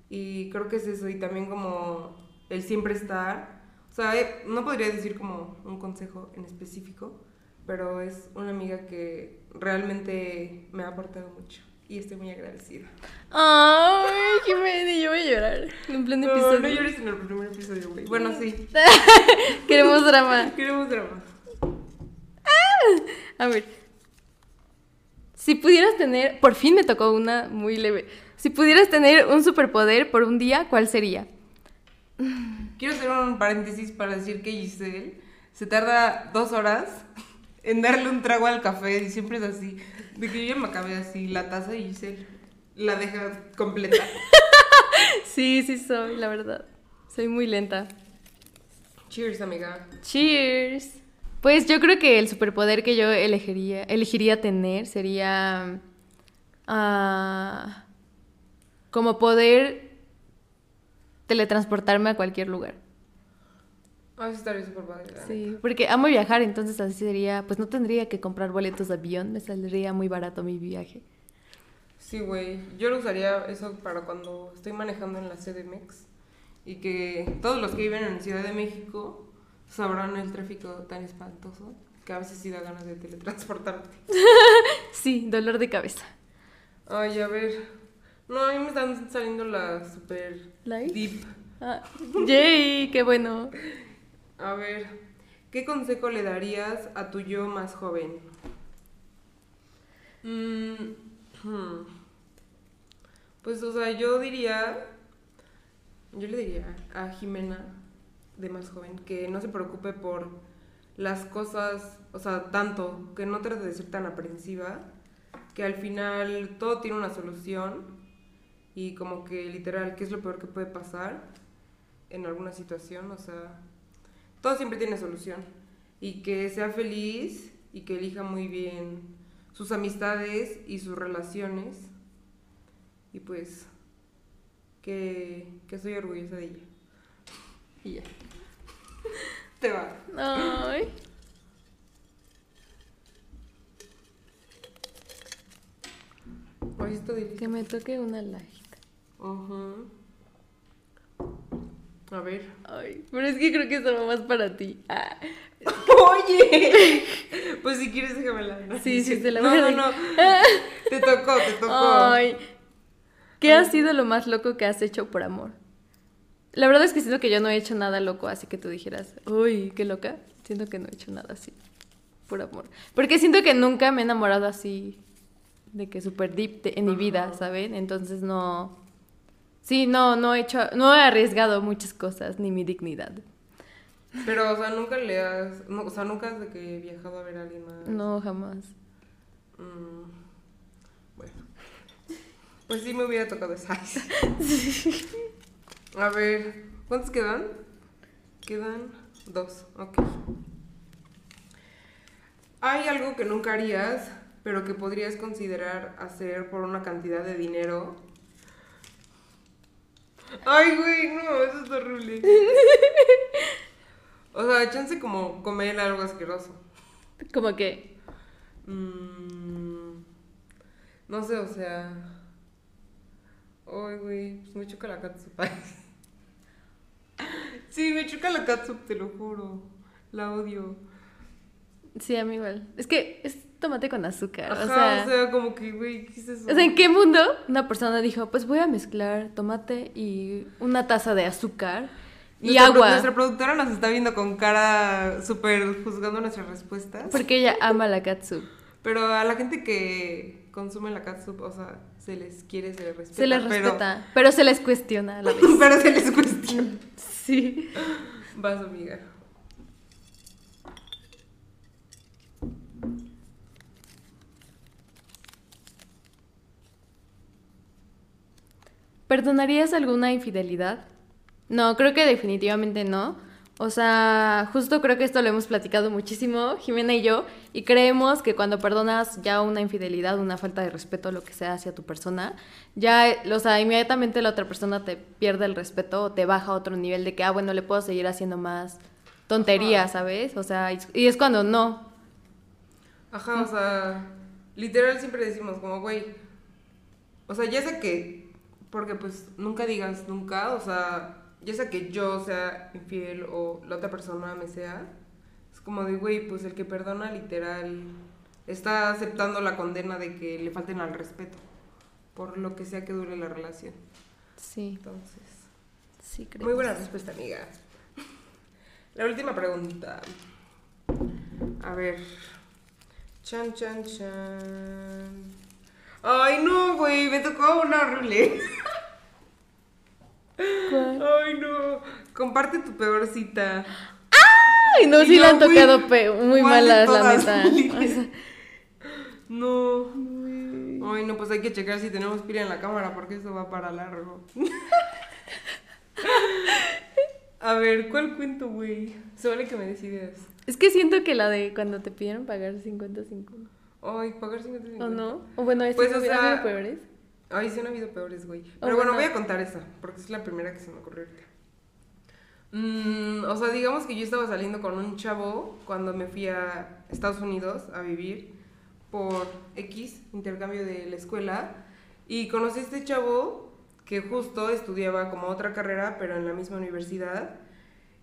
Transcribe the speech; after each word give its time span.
Y 0.09 0.49
creo 0.49 0.69
que 0.69 0.77
es 0.77 0.87
eso, 0.87 1.07
y 1.07 1.19
también 1.19 1.45
como 1.45 2.15
el 2.49 2.63
siempre 2.63 2.93
estar. 2.93 3.61
O 3.91 3.93
sea, 3.93 4.19
eh, 4.19 4.43
no 4.47 4.65
podría 4.65 4.89
decir 4.89 5.17
como 5.17 5.57
un 5.65 5.79
consejo 5.79 6.31
en 6.35 6.45
específico, 6.45 7.21
pero 7.67 8.01
es 8.01 8.29
una 8.35 8.49
amiga 8.49 8.87
que 8.87 9.43
realmente 9.53 10.67
me 10.71 10.83
ha 10.83 10.89
aportado 10.89 11.29
mucho 11.29 11.68
y 11.89 11.97
estoy 11.97 12.17
muy 12.17 12.29
agradecida. 12.29 12.87
Ay, 13.31 14.39
Jimena, 14.45 14.93
yo 15.01 15.09
voy 15.09 15.19
a 15.19 15.25
llorar 15.25 15.67
en 15.87 16.05
pleno 16.05 16.27
No, 16.27 16.33
episodio. 16.33 16.59
no 16.59 16.67
llores 16.69 16.99
en 16.99 17.07
el 17.07 17.17
primer 17.17 17.47
episodio, 17.51 17.89
güey. 17.89 18.05
Bueno, 18.05 18.31
sí. 18.39 18.55
Queremos 19.67 20.05
drama. 20.05 20.51
Queremos 20.55 20.87
drama. 20.87 21.23
A 23.39 23.47
ver. 23.47 23.65
Si 25.35 25.55
pudieras 25.55 25.97
tener, 25.97 26.39
por 26.39 26.53
fin 26.53 26.75
me 26.75 26.83
tocó 26.83 27.11
una 27.11 27.47
muy 27.49 27.75
leve. 27.77 28.07
Si 28.35 28.49
pudieras 28.51 28.89
tener 28.89 29.25
un 29.25 29.43
superpoder 29.43 30.11
por 30.11 30.23
un 30.23 30.37
día, 30.37 30.67
¿cuál 30.69 30.87
sería? 30.87 31.27
Quiero 32.77 32.93
hacer 32.93 33.09
un 33.09 33.39
paréntesis 33.39 33.91
para 33.91 34.15
decir 34.15 34.41
que 34.43 34.51
Giselle 34.51 35.19
se 35.53 35.65
tarda 35.65 36.29
dos 36.33 36.51
horas 36.51 37.03
en 37.69 37.81
darle 37.81 38.09
un 38.09 38.21
trago 38.21 38.47
al 38.47 38.61
café 38.61 39.03
y 39.03 39.09
siempre 39.09 39.37
es 39.37 39.43
así. 39.43 39.77
De 40.17 40.29
que 40.29 40.47
yo 40.47 40.55
ya 40.55 40.59
me 40.59 40.67
acabé 40.67 40.95
así 40.95 41.27
la 41.27 41.49
taza 41.49 41.75
y 41.75 41.85
Giselle 41.85 42.25
la 42.75 42.95
deja 42.95 43.43
completa. 43.55 44.03
Sí, 45.23 45.63
sí 45.65 45.77
soy, 45.77 46.17
la 46.17 46.27
verdad. 46.27 46.65
Soy 47.07 47.29
muy 47.29 47.47
lenta. 47.47 47.87
Cheers, 49.07 49.39
amiga. 49.39 49.87
Cheers. 50.01 50.95
Pues 51.41 51.65
yo 51.67 51.79
creo 51.79 51.97
que 51.97 52.19
el 52.19 52.27
superpoder 52.27 52.83
que 52.83 52.97
yo 52.97 53.09
elegiría, 53.09 53.83
elegiría 53.83 54.41
tener 54.41 54.85
sería 54.85 55.79
ah, 56.67 57.85
como 58.91 59.17
poder 59.17 59.93
teletransportarme 61.27 62.09
a 62.09 62.15
cualquier 62.15 62.49
lugar. 62.49 62.75
Ah, 64.19 64.29
estaría 64.29 64.65
súper 64.65 64.83
padre. 64.83 65.13
Sí, 65.27 65.57
porque 65.61 65.87
amo 65.87 66.07
viajar, 66.07 66.41
entonces 66.41 66.79
así 66.81 66.93
sería, 66.93 67.45
pues 67.47 67.57
no 67.57 67.67
tendría 67.67 68.09
que 68.09 68.19
comprar 68.19 68.51
boletos 68.51 68.89
de 68.89 68.95
avión, 68.95 69.31
me 69.31 69.39
saldría 69.39 69.93
muy 69.93 70.09
barato 70.09 70.43
mi 70.43 70.57
viaje. 70.57 71.01
Sí, 71.99 72.19
güey. 72.19 72.59
Yo 72.77 72.89
lo 72.89 72.97
usaría 72.99 73.45
eso 73.45 73.73
para 73.83 74.01
cuando 74.01 74.51
estoy 74.55 74.73
manejando 74.73 75.19
en 75.19 75.29
la 75.29 75.35
CDMX 75.37 76.05
y 76.65 76.75
que 76.75 77.37
todos 77.41 77.61
los 77.61 77.71
que 77.71 77.83
viven 77.83 78.03
en 78.03 78.21
Ciudad 78.21 78.43
de 78.43 78.53
México 78.53 79.25
sabrán 79.67 80.17
el 80.17 80.31
tráfico 80.31 80.69
tan 80.89 81.03
espantoso 81.03 81.73
que 82.05 82.13
a 82.13 82.19
veces 82.19 82.37
sí 82.39 82.49
da 82.49 82.61
ganas 82.61 82.85
de 82.85 82.95
teletransportarte. 82.95 83.89
Sí, 84.91 85.27
dolor 85.29 85.59
de 85.59 85.69
cabeza. 85.69 86.05
Ay, 86.87 87.19
a 87.21 87.27
ver. 87.27 87.53
No, 88.27 88.39
a 88.41 88.51
mí 88.53 88.59
me 88.59 88.67
están 88.67 89.09
saliendo 89.09 89.45
las 89.45 89.93
super 89.93 90.37
¿Light? 90.65 90.91
deep. 90.93 91.21
Ah, 91.61 91.83
yay, 92.25 92.89
qué 92.91 93.03
bueno. 93.03 93.49
A 94.39 94.53
ver, 94.53 94.87
¿qué 95.51 95.65
consejo 95.65 96.09
le 96.09 96.23
darías 96.23 96.89
a 96.95 97.11
tu 97.11 97.19
yo 97.19 97.47
más 97.49 97.75
joven? 97.75 98.19
Mm, 100.23 100.93
hmm. 101.43 101.87
Pues, 103.41 103.61
o 103.63 103.73
sea, 103.73 103.91
yo 103.91 104.17
diría, 104.19 104.87
yo 106.13 106.27
le 106.27 106.37
diría 106.37 106.75
a 106.93 107.09
Jimena, 107.09 107.75
de 108.37 108.49
más 108.49 108.69
joven, 108.69 108.97
que 108.99 109.27
no 109.27 109.41
se 109.41 109.49
preocupe 109.49 109.91
por 109.91 110.29
las 110.95 111.25
cosas, 111.25 111.99
o 112.13 112.19
sea, 112.19 112.49
tanto, 112.51 113.13
que 113.17 113.25
no 113.25 113.41
trate 113.41 113.65
de 113.65 113.73
ser 113.73 113.91
tan 113.91 114.05
aprensiva, 114.05 114.79
que 115.53 115.65
al 115.65 115.75
final 115.75 116.55
todo 116.59 116.79
tiene 116.79 116.97
una 116.97 117.09
solución 117.09 117.97
y 118.73 118.95
como 118.95 119.25
que 119.25 119.45
literal, 119.45 119.95
¿qué 119.95 120.05
es 120.05 120.11
lo 120.11 120.21
peor 120.21 120.39
que 120.39 120.47
puede 120.47 120.67
pasar 120.67 121.23
en 122.09 122.25
alguna 122.25 122.53
situación? 122.53 123.11
O 123.11 123.17
sea, 123.17 123.59
todo 124.41 124.57
siempre 124.57 124.77
tiene 124.77 124.97
solución. 124.97 125.43
Y 126.01 126.21
que 126.21 126.49
sea 126.49 126.69
feliz 126.69 127.51
y 127.73 127.81
que 127.81 127.97
elija 127.97 128.23
muy 128.23 128.47
bien 128.47 129.01
sus 129.53 129.71
amistades 129.71 130.59
y 130.67 130.79
sus 130.79 130.97
relaciones. 130.97 131.77
Y 133.13 133.19
pues, 133.19 133.65
que, 134.81 135.47
que 135.67 135.79
soy 135.79 135.93
orgullosa 135.93 136.37
de 136.37 136.45
ella. 136.45 136.63
Y 137.83 137.93
ya. 137.93 138.03
Te 139.61 139.71
va. 139.71 139.95
Ay. 140.17 140.81
Delicioso. 140.81 141.09
Que 147.37 147.47
me 147.47 147.63
toque 147.63 147.99
una 147.99 148.21
light. 148.21 148.45
Ujú. 149.19 149.98
A 152.11 152.21
ver. 152.21 152.43
Ay, 152.65 153.03
pero 153.11 153.27
es 153.27 153.37
que 153.37 153.51
creo 153.51 153.67
que 153.69 153.75
eso 153.77 153.93
va 153.93 154.05
más 154.07 154.21
para 154.21 154.55
ti. 154.57 154.79
Ah. 154.89 155.17
Oye. 155.65 157.03
Pues 157.61 157.77
si 157.77 157.91
quieres 157.91 158.15
déjamela. 158.17 158.57
¿no? 158.67 158.79
Sí, 158.79 159.03
sí, 159.03 159.17
te 159.17 159.31
la 159.31 159.41
no, 159.41 159.49
voy 159.49 159.59
no, 159.59 159.71
no. 159.71 159.81
dar. 160.15 160.43
Te 160.89 160.99
tocó, 161.01 161.35
te 161.35 161.51
tocó. 161.59 161.73
Ay. 161.73 162.37
¿Qué 163.41 163.51
ha 163.53 163.65
sido 163.65 163.91
lo 163.91 164.05
más 164.05 164.27
loco 164.27 164.55
que 164.55 164.65
has 164.65 164.81
hecho 164.81 165.11
por 165.11 165.23
amor? 165.23 165.51
La 166.53 166.67
verdad 166.67 166.85
es 166.85 166.93
que 166.93 167.01
siento 167.01 167.19
que 167.19 167.29
yo 167.29 167.41
no 167.41 167.49
he 167.49 167.57
hecho 167.57 167.75
nada 167.75 167.99
loco, 167.99 168.27
así 168.29 168.47
que 168.47 168.57
tú 168.57 168.69
dijeras, 168.69 169.13
uy, 169.25 169.71
qué 169.75 169.83
loca. 169.83 170.15
Siento 170.45 170.67
que 170.67 170.79
no 170.79 170.87
he 170.87 170.93
hecho 170.93 171.11
nada 171.11 171.33
así, 171.33 171.51
por 172.27 172.41
amor. 172.41 172.63
Porque 172.95 173.19
siento 173.19 173.43
que 173.43 173.53
nunca 173.53 173.91
me 173.91 174.01
he 174.01 174.05
enamorado 174.05 174.45
así, 174.47 174.97
de 175.73 175.89
que 175.89 175.99
súper 176.01 176.33
deep 176.33 176.63
de- 176.63 176.73
en 176.77 176.85
mi 176.85 176.95
vida. 176.95 177.33
¿saben? 177.37 177.75
Entonces 177.75 178.21
no... 178.21 178.77
Sí, 179.61 179.87
no, 179.87 180.15
no 180.15 180.33
he 180.33 180.41
hecho, 180.41 180.69
no 180.75 180.95
he 180.95 181.01
arriesgado 181.01 181.61
muchas 181.61 181.93
cosas, 181.93 182.39
ni 182.39 182.51
mi 182.51 182.63
dignidad. 182.63 183.13
Pero, 184.25 184.51
o 184.51 184.57
sea, 184.57 184.71
nunca 184.71 184.97
le 184.97 185.19
has. 185.19 185.69
no, 185.69 185.83
o 185.83 185.89
sea, 185.89 186.03
nunca 186.03 186.29
has 186.29 186.39
de 186.39 186.47
que 186.47 186.79
viajado 186.79 187.19
a 187.19 187.23
ver 187.23 187.37
a 187.37 187.43
alguien 187.43 187.63
más. 187.65 187.87
No, 187.87 188.19
jamás. 188.21 188.57
Mm, 189.57 190.09
bueno. 191.15 191.33
Pues 192.67 192.81
sí 192.81 192.93
me 192.93 193.05
hubiera 193.05 193.27
tocado 193.27 193.53
esa. 193.53 193.73
A 195.97 196.09
ver, 196.09 196.65
¿cuántos 196.87 197.09
quedan? 197.09 197.45
Quedan 198.41 198.91
dos, 199.25 199.65
ok. 199.75 199.97
¿Hay 202.61 202.87
algo 202.87 203.15
que 203.15 203.25
nunca 203.25 203.53
harías, 203.53 204.11
pero 204.43 204.65
que 204.65 204.73
podrías 204.73 205.15
considerar 205.15 205.95
hacer 205.97 206.49
por 206.49 206.61
una 206.61 206.83
cantidad 206.83 207.23
de 207.23 207.35
dinero? 207.35 207.95
Ay, 210.45 210.77
güey, 210.77 211.15
no, 211.15 211.43
eso 211.43 211.63
es 211.63 211.71
horrible. 211.71 212.21
O 214.33 214.43
sea, 214.43 214.69
chance 214.69 214.99
como 214.99 215.41
comer 215.43 215.79
algo 215.79 216.01
asqueroso. 216.01 216.55
Como 217.33 217.55
que... 217.55 217.97
Mm, 218.67 220.03
no 221.07 221.23
sé, 221.23 221.37
o 221.37 221.47
sea. 221.47 221.91
Ay, 223.65 223.97
güey, 223.97 224.41
pues 224.43 224.55
me 224.55 224.67
choca 224.67 224.87
la 224.87 225.01
catsup. 225.01 225.33
sí, 227.69 227.93
me 227.93 228.05
choca 228.05 228.29
la 228.29 228.45
catsup, 228.45 228.85
te 228.85 228.95
lo 228.95 229.09
juro. 229.09 229.63
La 230.11 230.31
odio. 230.31 230.75
Sí, 231.99 232.15
a 232.15 232.25
mí 232.25 232.35
igual. 232.35 232.67
Es 232.77 232.87
que 232.87 233.21
es 233.23 233.37
tomate 233.59 233.89
con 233.89 234.05
azúcar. 234.05 234.51
Ajá, 234.51 235.03
o 235.05 235.09
sea, 235.09 235.31
como 235.31 235.53
que, 235.55 235.71
güey, 235.71 236.05
¿qué 236.05 236.21
es 236.21 236.29
eso? 236.29 236.49
O 236.49 236.53
sea, 236.53 236.63
¿en 236.63 236.75
qué 236.75 236.87
mundo 236.89 237.19
una 237.47 237.67
persona 237.67 237.99
dijo, 238.01 238.29
pues 238.31 238.45
voy 238.45 238.59
a 238.59 238.67
mezclar 238.67 239.29
tomate 239.35 239.91
y 239.95 240.47
una 240.59 240.87
taza 240.87 241.13
de 241.15 241.25
azúcar 241.25 241.89
y 242.41 242.47
Nuestra 242.53 242.65
agua? 242.67 242.89
Nuestra 242.91 243.13
productora 243.13 243.55
nos 243.55 243.69
está 243.71 243.89
viendo 243.89 244.13
con 244.13 244.37
cara 244.37 245.21
súper 245.25 245.83
juzgando 245.83 246.21
nuestras 246.21 246.47
respuestas. 246.47 247.07
Porque 247.11 247.37
ella 247.39 247.55
ama 247.59 247.87
la 247.87 248.01
katsu. 248.03 248.43
Pero 248.81 249.05
a 249.13 249.25
la 249.25 249.35
gente 249.35 249.63
que 249.65 250.47
consume 250.51 250.89
la 250.91 251.01
catsup, 251.03 251.41
o 251.41 251.51
sea, 251.51 251.79
se 251.97 252.15
les 252.15 252.43
quiere, 252.45 252.73
se 252.73 252.81
les 252.83 252.95
respeta. 252.95 253.15
Se 253.21 253.27
les 253.27 253.43
pero- 253.43 253.49
respeta, 253.51 254.07
pero, 254.13 254.31
se 254.31 254.43
les 254.45 254.59
cuestiona 254.61 255.19
a 255.19 255.21
la 255.23 255.31
vez. 255.33 255.41
Pero 255.59 255.81
se 255.81 255.91
les 255.91 256.11
cuestiona. 256.11 256.69
Sí. 256.95 257.69
Vas, 258.37 258.61
amiga. 258.63 258.99
¿Perdonarías 269.09 269.73
alguna 269.73 270.13
infidelidad? 270.13 270.85
No, 271.49 271.75
creo 271.75 271.95
que 271.95 272.05
definitivamente 272.05 272.83
no. 272.85 273.17
O 273.57 273.71
sea, 273.71 274.47
justo 274.53 274.81
creo 274.81 274.97
que 274.99 275.03
esto 275.03 275.21
lo 275.21 275.27
hemos 275.29 275.47
platicado 275.47 275.89
muchísimo, 275.89 276.55
Jimena 276.59 276.93
y 276.93 277.01
yo, 277.01 277.25
y 277.51 277.63
creemos 277.63 278.21
que 278.21 278.33
cuando 278.35 278.59
perdonas 278.59 279.21
ya 279.23 279.41
una 279.41 279.61
infidelidad, 279.61 280.17
una 280.19 280.37
falta 280.37 280.61
de 280.61 280.69
respeto, 280.69 281.11
lo 281.11 281.23
que 281.23 281.33
sea 281.33 281.53
hacia 281.53 281.73
tu 281.75 281.83
persona, 281.83 282.35
ya, 282.75 283.15
o 283.33 283.39
sea, 283.39 283.59
inmediatamente 283.59 284.21
la 284.21 284.29
otra 284.29 284.47
persona 284.47 284.85
te 284.85 284.95
pierde 284.95 285.43
el 285.45 285.55
respeto 285.55 286.03
o 286.03 286.11
te 286.13 286.25
baja 286.25 286.51
a 286.51 286.55
otro 286.55 286.77
nivel 286.77 287.03
de 287.03 287.15
que, 287.15 287.23
ah, 287.25 287.31
bueno, 287.31 287.51
le 287.53 287.61
puedo 287.63 287.81
seguir 287.81 288.07
haciendo 288.07 288.37
más 288.37 288.77
tonterías, 289.27 289.91
¿sabes? 289.91 290.37
O 290.37 290.43
sea, 290.43 290.71
y- 290.71 291.07
es 291.07 291.17
cuando 291.17 291.43
no. 291.43 291.89
Ajá, 293.11 293.41
o 293.41 293.47
sea, 293.47 294.05
literal 294.55 294.99
siempre 294.99 295.25
decimos 295.25 295.57
como, 295.57 295.81
güey, 295.81 296.05
o 297.27 297.35
sea, 297.35 297.43
ya 297.49 297.61
sé 297.61 297.79
que 297.81 298.28
Porque 298.69 298.95
pues 298.95 299.29
nunca 299.37 299.65
digas 299.65 300.07
nunca, 300.07 300.53
o 300.53 300.59
sea, 300.61 301.23
ya 301.43 301.53
sea 301.53 301.69
que 301.69 301.89
yo 301.91 302.23
sea 302.23 302.71
infiel 302.73 303.25
o 303.29 303.61
la 303.67 303.77
otra 303.77 303.89
persona 303.89 304.35
me 304.35 304.47
sea, 304.47 304.87
es 305.51 305.59
como 305.61 305.83
de, 305.83 305.95
güey, 305.95 306.27
pues 306.27 306.43
el 306.43 306.53
que 306.53 306.65
perdona 306.65 307.11
literal 307.11 307.81
está 308.47 308.91
aceptando 308.91 309.41
la 309.41 309.55
condena 309.57 309.97
de 309.97 310.15
que 310.15 310.39
le 310.39 310.51
falten 310.51 310.81
al 310.81 310.93
respeto, 310.93 311.37
por 312.13 312.37
lo 312.37 312.55
que 312.55 312.65
sea 312.65 312.85
que 312.85 312.93
dure 312.93 313.15
la 313.17 313.27
relación. 313.27 313.73
Sí, 314.37 314.77
Entonces, 314.77 315.21
sí 316.01 316.25
creo. 316.29 316.45
muy 316.45 316.53
buena 316.53 316.73
respuesta, 316.73 317.11
amiga. 317.11 317.47
La 318.95 319.05
última 319.05 319.35
pregunta. 319.35 320.01
A 321.61 321.73
ver. 321.73 321.99
Chan, 323.23 323.53
chan, 323.53 323.83
chan. 323.83 325.48
Ay, 326.03 326.39
no, 326.43 326.77
güey, 326.77 327.09
me 327.09 327.19
tocó 327.19 327.61
una 327.61 327.81
horrible. 327.81 328.39
¿Cuál? 330.69 331.01
Ay, 331.25 331.33
no. 331.39 331.81
Comparte 332.13 332.59
tu 332.59 332.77
peor 332.77 333.05
cita. 333.07 333.65
Ay, 334.77 334.87
no, 334.87 335.01
Y 335.03 335.07
sí 335.07 335.15
yo, 335.17 335.21
le 335.23 335.27
han 335.27 335.39
tocado 335.39 335.87
pe- 335.87 336.11
muy 336.11 336.41
¿cuál 336.41 336.65
de 336.65 336.71
malas, 336.85 336.89
la 336.89 337.13
neta. 337.17 337.43
O 337.77 337.81
sea, 337.87 338.07
No. 339.27 339.91
Ay, 340.95 341.05
no, 341.05 341.17
pues 341.17 341.29
hay 341.31 341.41
que 341.41 341.51
checar 341.53 341.79
si 341.79 341.89
tenemos 341.89 342.21
pila 342.21 342.41
en 342.41 342.49
la 342.49 342.59
cámara 342.61 342.93
porque 342.95 343.15
eso 343.15 343.33
va 343.33 343.49
para 343.49 343.71
largo. 343.71 344.25
A 347.41 347.53
ver, 347.53 347.89
¿cuál 347.89 348.15
cuento, 348.17 348.47
güey? 348.49 348.95
Se 349.15 349.27
vale 349.29 349.47
que 349.47 349.55
me 349.55 349.65
decidas. 349.65 350.11
es 350.45 350.57
que 350.57 350.69
siento 350.71 351.03
que 351.03 351.15
la 351.15 351.29
de 351.29 351.53
cuando 351.53 351.81
te 351.81 351.89
pidieron 351.91 352.25
pagar 352.25 352.53
50-50. 352.55 353.25
Ay, 353.81 354.13
pagar 354.19 354.41
50 354.41 354.85
¿O 354.85 354.89
no? 354.89 355.21
O 355.35 355.43
bueno, 355.43 355.63
es 355.63 355.75
Pues, 355.75 355.89
que 355.89 355.95
o 355.95 356.01
sea, 356.01 356.41
peores. 356.43 356.79
Ay, 357.29 357.49
sí 357.49 357.59
han 357.59 357.67
habido 357.67 357.89
peores, 357.89 358.25
güey. 358.25 358.41
Oh, 358.41 358.59
Pero 358.61 358.75
bueno, 358.75 358.91
bueno. 358.91 358.93
voy 358.93 359.03
a 359.03 359.13
contar 359.13 359.39
esa, 359.39 359.61
porque 359.81 360.01
es 360.01 360.09
la 360.09 360.23
primera 360.23 360.51
que 360.51 360.59
se 360.59 360.71
me 360.71 360.79
ocurrió 360.79 361.05
ahorita. 361.05 361.23
Mm, 362.51 363.25
o 363.25 363.35
sea, 363.37 363.49
digamos 363.49 363.85
que 363.85 363.95
yo 363.95 364.03
estaba 364.03 364.25
saliendo 364.27 364.61
con 364.61 364.77
un 364.77 364.95
chavo 364.97 365.59
cuando 365.65 365.93
me 365.93 366.07
fui 366.07 366.27
a 366.27 366.83
Estados 366.89 367.21
Unidos 367.21 367.67
a 367.73 367.81
vivir 367.81 368.33
por 368.89 369.27
X, 369.55 370.01
intercambio 370.13 370.65
de 370.65 370.87
la 370.87 370.95
escuela, 370.95 371.65
y 372.07 372.27
conocí 372.27 372.59
a 372.59 372.63
este 372.63 372.83
chavo 372.83 373.53
que 373.85 374.01
justo 374.01 374.49
estudiaba 374.49 375.11
como 375.11 375.27
otra 375.27 375.53
carrera, 375.53 375.97
pero 375.99 376.15
en 376.17 376.25
la 376.25 376.33
misma 376.33 376.57
universidad, 376.57 377.35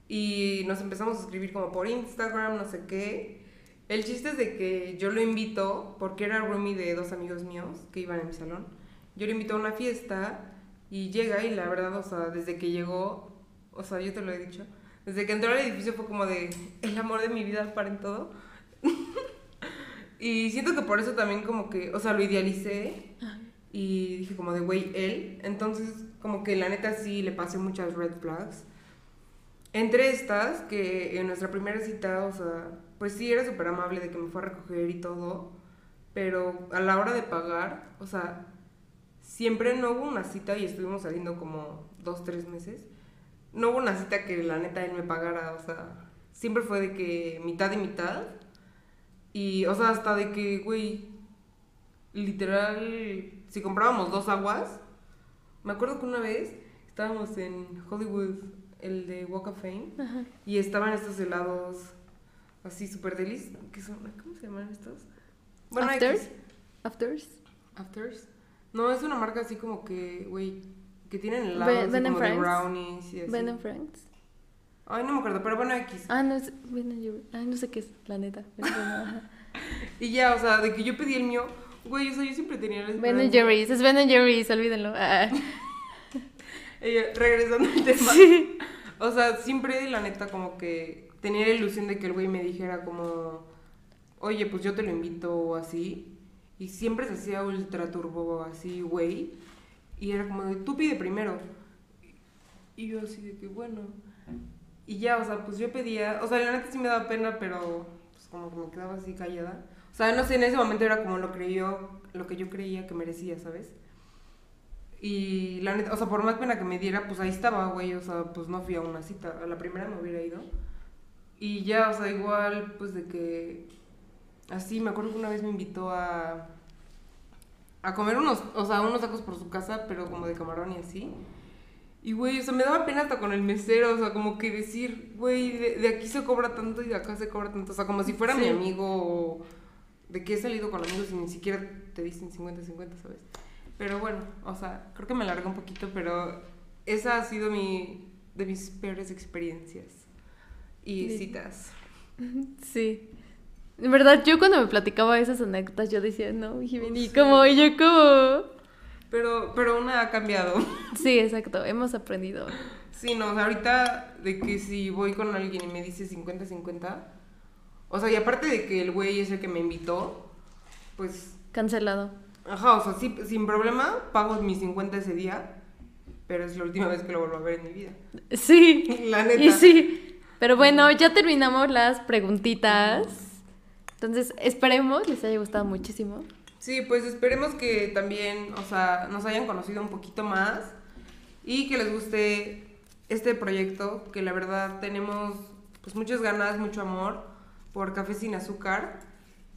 y 0.09 0.63
nos 0.69 0.81
empezamos 0.81 1.19
a 1.19 1.21
escribir 1.23 1.53
como 1.53 1.73
por 1.73 1.89
Instagram, 1.89 2.57
no 2.57 2.65
sé 2.65 2.85
qué. 2.87 3.45
El 3.89 4.05
chiste 4.05 4.31
es 4.31 4.37
de 4.37 4.57
que 4.57 4.97
yo 4.99 5.11
lo 5.11 5.21
invito, 5.21 5.97
porque 5.99 6.25
era 6.25 6.41
roomie 6.41 6.75
de 6.75 6.95
dos 6.95 7.13
amigos 7.13 7.45
míos 7.45 7.79
que 7.93 8.01
iban 8.01 8.21
en 8.21 8.27
mi 8.27 8.33
salón. 8.33 8.67
Yo 9.15 9.27
lo 9.27 9.33
invito 9.33 9.55
a 9.55 9.59
una 9.59 9.73
fiesta 9.73 10.53
y 10.91 11.11
llega 11.11 11.45
y 11.45 11.55
la 11.55 11.69
verdad, 11.69 11.97
o 11.97 12.03
sea, 12.03 12.31
desde 12.31 12.57
que 12.57 12.71
llegó, 12.71 13.33
o 13.73 13.85
sea, 13.85 14.01
yo 14.01 14.13
te 14.13 14.23
lo 14.23 14.33
he 14.33 14.39
dicho, 14.39 14.67
desde 15.05 15.25
que 15.25 15.33
entró 15.33 15.53
al 15.53 15.59
edificio 15.59 15.93
fue 15.93 16.05
como 16.05 16.27
de 16.27 16.51
el 16.83 16.99
amor 16.99 17.21
de 17.21 17.29
mi 17.29 17.45
vida 17.45 17.75
para 17.75 17.89
en 17.89 17.99
todo. 17.99 18.33
y 20.19 20.51
siento 20.51 20.75
que 20.75 20.83
por 20.83 20.99
eso 20.99 21.13
también 21.13 21.43
como 21.43 21.71
que, 21.71 21.95
o 21.95 22.01
sea, 22.01 22.13
lo 22.13 22.25
idealicé 22.25 23.15
y 23.71 24.17
dije 24.17 24.35
como 24.35 24.53
de, 24.53 24.61
güey, 24.61 24.91
él. 24.95 25.39
Entonces, 25.45 25.95
como 26.21 26.43
que 26.43 26.57
la 26.57 26.69
neta 26.69 26.95
sí 26.95 27.23
le 27.23 27.31
pasé 27.31 27.59
muchas 27.59 27.95
red 27.95 28.11
flags. 28.21 28.65
Entre 29.73 30.11
estas, 30.11 30.63
que 30.63 31.21
en 31.21 31.29
nuestra 31.29 31.51
primera 31.53 31.81
cita, 31.81 32.25
o 32.27 32.33
sea, 32.33 32.71
pues 32.99 33.13
sí 33.13 33.33
era 33.33 33.45
súper 33.45 33.69
amable 33.69 34.01
de 34.01 34.11
que 34.11 34.19
me 34.19 34.29
fue 34.29 34.43
a 34.43 34.47
recoger 34.47 34.89
y 34.91 35.01
todo, 35.01 35.53
pero 36.15 36.69
a 36.73 36.81
la 36.81 36.99
hora 36.99 37.13
de 37.13 37.23
pagar, 37.23 37.91
o 38.01 38.07
sea, 38.07 38.47
siempre 39.21 39.77
no 39.77 39.91
hubo 39.93 40.03
una 40.03 40.25
cita 40.25 40.57
y 40.57 40.65
estuvimos 40.65 41.03
saliendo 41.03 41.39
como 41.39 41.91
dos, 41.99 42.25
tres 42.25 42.49
meses. 42.49 42.87
No 43.53 43.71
hubo 43.71 43.79
una 43.79 43.97
cita 43.97 44.25
que 44.25 44.43
la 44.43 44.59
neta 44.59 44.85
él 44.85 44.93
me 44.95 45.03
pagara, 45.03 45.53
o 45.55 45.59
sea, 45.59 46.11
siempre 46.33 46.63
fue 46.63 46.81
de 46.81 46.93
que 46.95 47.41
mitad 47.45 47.73
y 47.73 47.77
mitad. 47.77 48.25
Y, 49.33 49.67
o 49.67 49.75
sea, 49.75 49.91
hasta 49.91 50.15
de 50.15 50.33
que, 50.33 50.59
güey, 50.59 51.11
literal, 52.15 53.33
si 53.49 53.61
comprábamos 53.61 54.11
dos 54.11 54.29
aguas, 54.29 54.81
me 55.65 55.73
acuerdo 55.73 55.99
que 56.01 56.07
una 56.07 56.21
vez 56.21 56.55
estábamos 56.89 57.37
en 57.37 57.83
Hollywood, 57.91 58.37
el 58.81 59.07
de 59.07 59.25
Walk 59.27 59.49
of 59.49 59.61
Fame, 59.61 59.93
Ajá. 59.99 60.25
y 60.47 60.59
estaban 60.59 60.93
estos 60.93 61.19
helados 61.21 61.93
así 62.67 62.87
súper 62.89 63.17
delis. 63.17 63.51
¿Qué 63.73 63.81
son? 63.81 63.99
¿Cómo 64.23 64.35
se 64.37 64.43
llaman 64.47 64.69
estos? 64.71 64.99
Afters. 65.75 66.23
X. 66.23 66.31
Afters. 66.83 67.29
Afters. 67.77 68.29
No, 68.73 68.91
es 68.93 69.03
una 69.03 69.15
marca 69.17 69.41
así 69.41 69.57
como 69.57 69.85
que, 69.85 70.27
güey, 70.29 70.63
que 71.11 71.19
tienen 71.19 71.43
Ben- 71.45 71.53
helados 71.53 71.91
Ben 71.93 72.07
and 72.07 72.17
como 72.17 72.29
de 72.29 72.37
brownies 72.39 73.13
y 73.15 73.21
así. 73.23 73.31
Ben 73.31 73.49
and 73.49 73.61
Franks. 73.61 74.01
Ay, 74.87 75.03
no 75.05 75.15
me 75.15 75.19
acuerdo, 75.19 75.43
pero 75.43 75.57
bueno, 75.57 75.75
X. 75.75 76.05
Ah, 76.09 76.23
no, 76.23 76.37
es 76.37 76.53
Ben 76.71 76.91
and 76.93 77.03
Jerry. 77.03 77.23
Ay, 77.33 77.47
no 77.47 77.57
sé 77.57 77.69
qué 77.71 77.81
es, 77.81 77.89
la 78.07 78.19
neta. 78.19 78.45
bueno. 78.57 79.23
Y 80.01 80.11
ya, 80.13 80.35
o 80.35 80.39
sea, 80.39 80.59
de 80.59 80.75
que 80.75 80.85
yo 80.85 80.97
pedí 80.99 81.15
el 81.15 81.23
mío, 81.25 81.47
güey, 81.87 82.11
o 82.11 82.15
sea, 82.15 82.25
yo 82.25 82.35
siempre 82.35 82.59
tenía 82.59 82.87
la 82.87 82.95
Ben 83.01 83.19
and 83.19 83.33
Jerry's, 83.33 83.71
es 83.71 83.81
Ben 83.83 83.97
and 83.97 84.11
Jerry's, 84.11 84.51
olvídenlo. 84.51 84.93
Ah. 84.95 85.31
Ella, 86.81 87.05
regresando 87.15 87.69
al 87.69 87.85
tema. 87.85 88.13
Sí. 88.13 88.59
O 88.99 89.11
sea, 89.13 89.37
siempre 89.39 89.89
la 89.91 90.01
neta 90.01 90.27
como 90.29 90.59
que 90.59 91.06
tenía 91.21 91.47
la 91.47 91.55
ilusión 91.55 91.87
de 91.87 91.99
que 91.99 92.07
el 92.07 92.13
güey 92.13 92.29
me 92.29 92.43
dijera 92.43 92.85
como, 92.85 93.45
oye, 94.21 94.47
pues 94.47 94.63
yo 94.63 94.75
te 94.75 94.83
lo 94.83 94.91
invito 94.91 95.35
o 95.35 95.55
así. 95.57 96.17
Y 96.59 96.69
siempre 96.69 97.07
se 97.07 97.15
hacía 97.15 97.43
ultra 97.43 97.91
turbo 97.91 98.43
así, 98.43 98.81
güey. 98.81 99.33
Y 99.99 100.13
era 100.13 100.27
como 100.29 100.45
de, 100.45 100.57
tú 100.57 100.77
pide 100.77 100.97
primero. 100.97 101.39
Y 102.77 102.89
yo 102.89 103.01
así 103.01 103.23
de 103.23 103.37
que, 103.37 103.47
bueno. 103.47 103.83
Y 104.87 104.99
ya, 104.99 105.19
o 105.19 105.25
sea, 105.25 105.45
pues 105.45 105.59
yo 105.59 105.73
pedía, 105.73 106.21
o 106.23 106.29
sea, 106.29 106.39
la 106.39 106.53
neta 106.53 106.71
sí 106.71 106.79
me 106.79 106.89
daba 106.89 107.09
pena, 107.09 107.39
pero 107.39 107.87
pues 108.13 108.29
como 108.29 108.51
que 108.51 108.57
me 108.57 108.71
quedaba 108.71 108.95
así 108.95 109.15
callada. 109.15 109.67
O 109.93 109.97
sea, 109.97 110.15
no 110.15 110.25
sé, 110.25 110.37
en 110.37 110.45
ese 110.45 110.57
momento 110.57 110.85
era 110.85 111.03
como 111.03 111.19
lo 111.19 111.33
creyó, 111.33 111.91
lo 112.13 112.27
que 112.27 112.37
yo 112.37 112.49
creía 112.51 112.87
que 112.87 112.95
merecía, 112.95 113.39
¿sabes? 113.39 113.73
Y 115.01 115.61
la 115.63 115.77
neta, 115.77 115.93
o 115.93 115.97
sea, 115.97 116.09
por 116.09 116.23
más 116.23 116.37
pena 116.37 116.59
que 116.59 116.65
me 116.65 116.79
diera, 116.79 117.07
pues 117.09 117.21
ahí 117.21 117.29
estaba, 117.29 117.67
güey, 117.69 117.95
o 117.95 118.01
sea, 118.01 118.25
pues 118.33 118.49
no 118.49 118.63
fui 118.63 118.77
a 118.77 118.81
una 118.81 119.03
cita, 119.03 119.41
a 119.43 119.47
la 119.47 119.59
primera 119.59 119.89
me 119.89 120.01
hubiera 120.01 120.23
ido. 120.23 120.41
Y 121.39 121.65
ya, 121.65 121.91
o 121.91 121.95
sea, 121.95 122.11
igual, 122.11 122.75
pues 122.79 122.95
de 122.95 123.05
que, 123.05 123.69
así, 124.51 124.81
me 124.81 124.91
acuerdo 124.91 125.13
que 125.13 125.19
una 125.19 125.29
vez 125.29 125.43
me 125.43 125.51
invitó 125.51 125.91
a, 125.91 126.49
a 127.83 127.95
comer 127.95 128.17
unos, 128.17 128.43
o 128.55 128.65
sea, 128.65 128.81
unos 128.81 129.01
tacos 129.01 129.21
por 129.21 129.39
su 129.39 129.51
casa, 129.51 129.85
pero 129.87 130.11
como 130.11 130.27
de 130.27 130.35
camarón 130.35 130.73
y 130.73 130.79
así. 130.79 131.13
Y, 132.03 132.13
güey, 132.13 132.41
o 132.41 132.43
sea, 132.43 132.55
me 132.55 132.65
daba 132.65 132.87
pena 132.87 133.03
hasta 133.03 133.19
con 133.19 133.33
el 133.33 133.43
mesero, 133.43 133.95
o 133.95 133.99
sea, 133.99 134.13
como 134.13 134.39
que 134.39 134.51
decir, 134.51 135.15
güey, 135.17 135.59
de, 135.59 135.77
de 135.77 135.89
aquí 135.89 136.07
se 136.07 136.25
cobra 136.25 136.55
tanto 136.55 136.83
y 136.83 136.87
de 136.89 136.95
acá 136.95 137.17
se 137.17 137.29
cobra 137.29 137.53
tanto, 137.53 137.73
o 137.73 137.75
sea, 137.75 137.87
como 137.87 138.03
si 138.05 138.13
fuera 138.13 138.35
mi 138.35 138.49
amigo 138.49 138.85
o 138.87 139.43
de 140.09 140.25
que 140.25 140.35
he 140.35 140.37
salido 140.39 140.71
con 140.71 140.85
amigos 140.85 141.09
y 141.11 141.15
ni 141.15 141.29
siquiera 141.29 141.69
te 141.95 142.03
dicen 142.03 142.31
50-50, 142.31 142.97
¿sabes? 143.03 143.19
Pero 143.77 143.99
bueno, 143.99 144.21
o 144.45 144.55
sea, 144.55 144.93
creo 144.95 145.07
que 145.07 145.15
me 145.15 145.25
alargué 145.25 145.49
un 145.49 145.55
poquito, 145.55 145.91
pero 145.93 146.41
esa 146.87 147.19
ha 147.19 147.25
sido 147.25 147.51
mi, 147.51 148.09
de 148.35 148.47
mis 148.47 148.71
peores 148.71 149.11
experiencias 149.11 150.06
y 150.87 151.11
Sí. 151.11 151.19
citas. 151.19 151.71
Sí. 152.63 153.11
En 153.79 153.91
verdad, 153.91 154.25
yo 154.25 154.39
cuando 154.39 154.59
me 154.59 154.67
platicaba 154.69 155.19
esas 155.19 155.39
anécdotas, 155.43 155.91
yo 155.91 156.01
decía, 156.01 156.33
no, 156.33 156.63
Jimmy, 156.63 156.89
Sí. 157.09 157.13
como, 157.15 157.45
y 157.45 157.57
yo 157.57 157.77
como... 157.77 158.57
Pero, 159.11 159.53
pero 159.55 159.79
una 159.79 160.01
ha 160.01 160.11
cambiado. 160.11 160.55
Sí, 160.97 161.19
exacto, 161.19 161.63
hemos 161.65 161.93
aprendido. 161.95 162.47
Sí, 162.93 163.15
no, 163.15 163.33
o 163.33 163.35
sea, 163.35 163.45
ahorita 163.45 164.17
de 164.23 164.41
que 164.41 164.59
si 164.59 164.89
voy 164.89 165.13
con 165.13 165.35
alguien 165.37 165.63
y 165.65 165.67
me 165.67 165.83
dice 165.83 166.09
50-50, 166.09 167.05
o 167.91 168.01
sea, 168.01 168.11
y 168.11 168.17
aparte 168.17 168.47
de 168.47 168.67
que 168.67 168.81
el 168.81 168.91
güey 168.93 169.21
es 169.21 169.31
el 169.31 169.39
que 169.41 169.49
me 169.49 169.61
invitó, 169.61 170.31
pues, 170.97 171.35
Cancelado. 171.53 172.11
ajá, 172.47 172.77
o 172.79 172.83
sea, 172.85 172.95
sí, 172.95 173.15
sin 173.27 173.47
problema, 173.47 173.99
pago 174.13 174.41
mis 174.43 174.59
50 174.61 174.97
ese 174.97 175.13
día, 175.13 175.61
pero 176.27 176.45
es 176.47 176.57
la 176.57 176.65
última 176.65 176.89
vez 176.89 177.03
que 177.03 177.13
lo 177.13 177.21
vuelvo 177.21 177.37
a 177.37 177.41
ver 177.41 177.59
en 177.61 177.65
mi 177.65 177.73
vida. 177.75 177.91
Sí. 178.33 178.85
La 179.11 179.23
neta. 179.23 179.43
Y 179.43 179.53
sí. 179.53 180.16
Pero 180.39 180.57
bueno, 180.57 180.91
ya 180.91 181.15
terminamos 181.15 181.71
las 181.71 182.01
preguntitas. 182.01 183.07
Entonces, 183.95 184.35
esperemos 184.39 185.09
les 185.09 185.25
haya 185.25 185.39
gustado 185.39 185.65
muchísimo. 185.65 186.25
Sí, 186.59 186.83
pues 186.83 187.05
esperemos 187.05 187.55
que 187.55 187.89
también, 187.95 188.53
o 188.55 188.63
sea, 188.69 189.09
nos 189.11 189.25
hayan 189.25 189.47
conocido 189.47 189.81
un 189.81 189.89
poquito 189.89 190.25
más 190.25 190.61
y 191.45 191.69
que 191.69 191.79
les 191.79 191.93
guste 191.93 192.67
este 193.09 193.35
proyecto, 193.35 194.05
que 194.13 194.21
la 194.21 194.33
verdad 194.33 194.81
tenemos 194.81 195.37
pues 195.81 195.95
muchas 195.95 196.21
ganas, 196.21 196.59
mucho 196.59 196.81
amor 196.81 197.25
por 197.73 197.95
Café 197.95 198.15
sin 198.15 198.35
Azúcar 198.35 198.99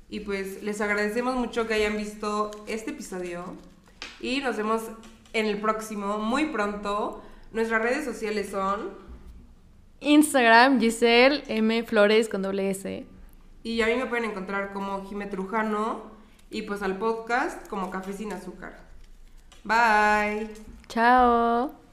y 0.07 0.19
pues 0.19 0.61
les 0.61 0.81
agradecemos 0.81 1.35
mucho 1.35 1.67
que 1.67 1.73
hayan 1.73 1.97
visto 1.97 2.51
este 2.67 2.91
episodio 2.91 3.55
y 4.19 4.41
nos 4.41 4.55
vemos 4.57 4.83
en 5.33 5.47
el 5.47 5.59
próximo 5.59 6.19
muy 6.19 6.45
pronto. 6.45 7.23
Nuestras 7.51 7.81
redes 7.81 8.05
sociales 8.05 8.49
son 8.49 9.08
Instagram, 10.01 10.79
Giselle 10.79 11.43
M. 11.47 11.83
Flores 11.83 12.29
con 12.29 12.41
doble 12.41 12.69
S. 12.69 13.05
y 13.63 13.81
a 13.81 13.87
mí 13.87 13.95
me 13.95 14.05
pueden 14.05 14.25
encontrar 14.31 14.71
como 14.73 15.05
Jime 15.07 15.25
Trujano 15.27 16.03
y 16.49 16.61
pues 16.63 16.81
al 16.81 16.97
podcast 16.97 17.67
como 17.67 17.89
Café 17.91 18.13
sin 18.13 18.31
Azúcar. 18.33 18.79
Bye. 19.63 20.49
Chao. 20.87 21.88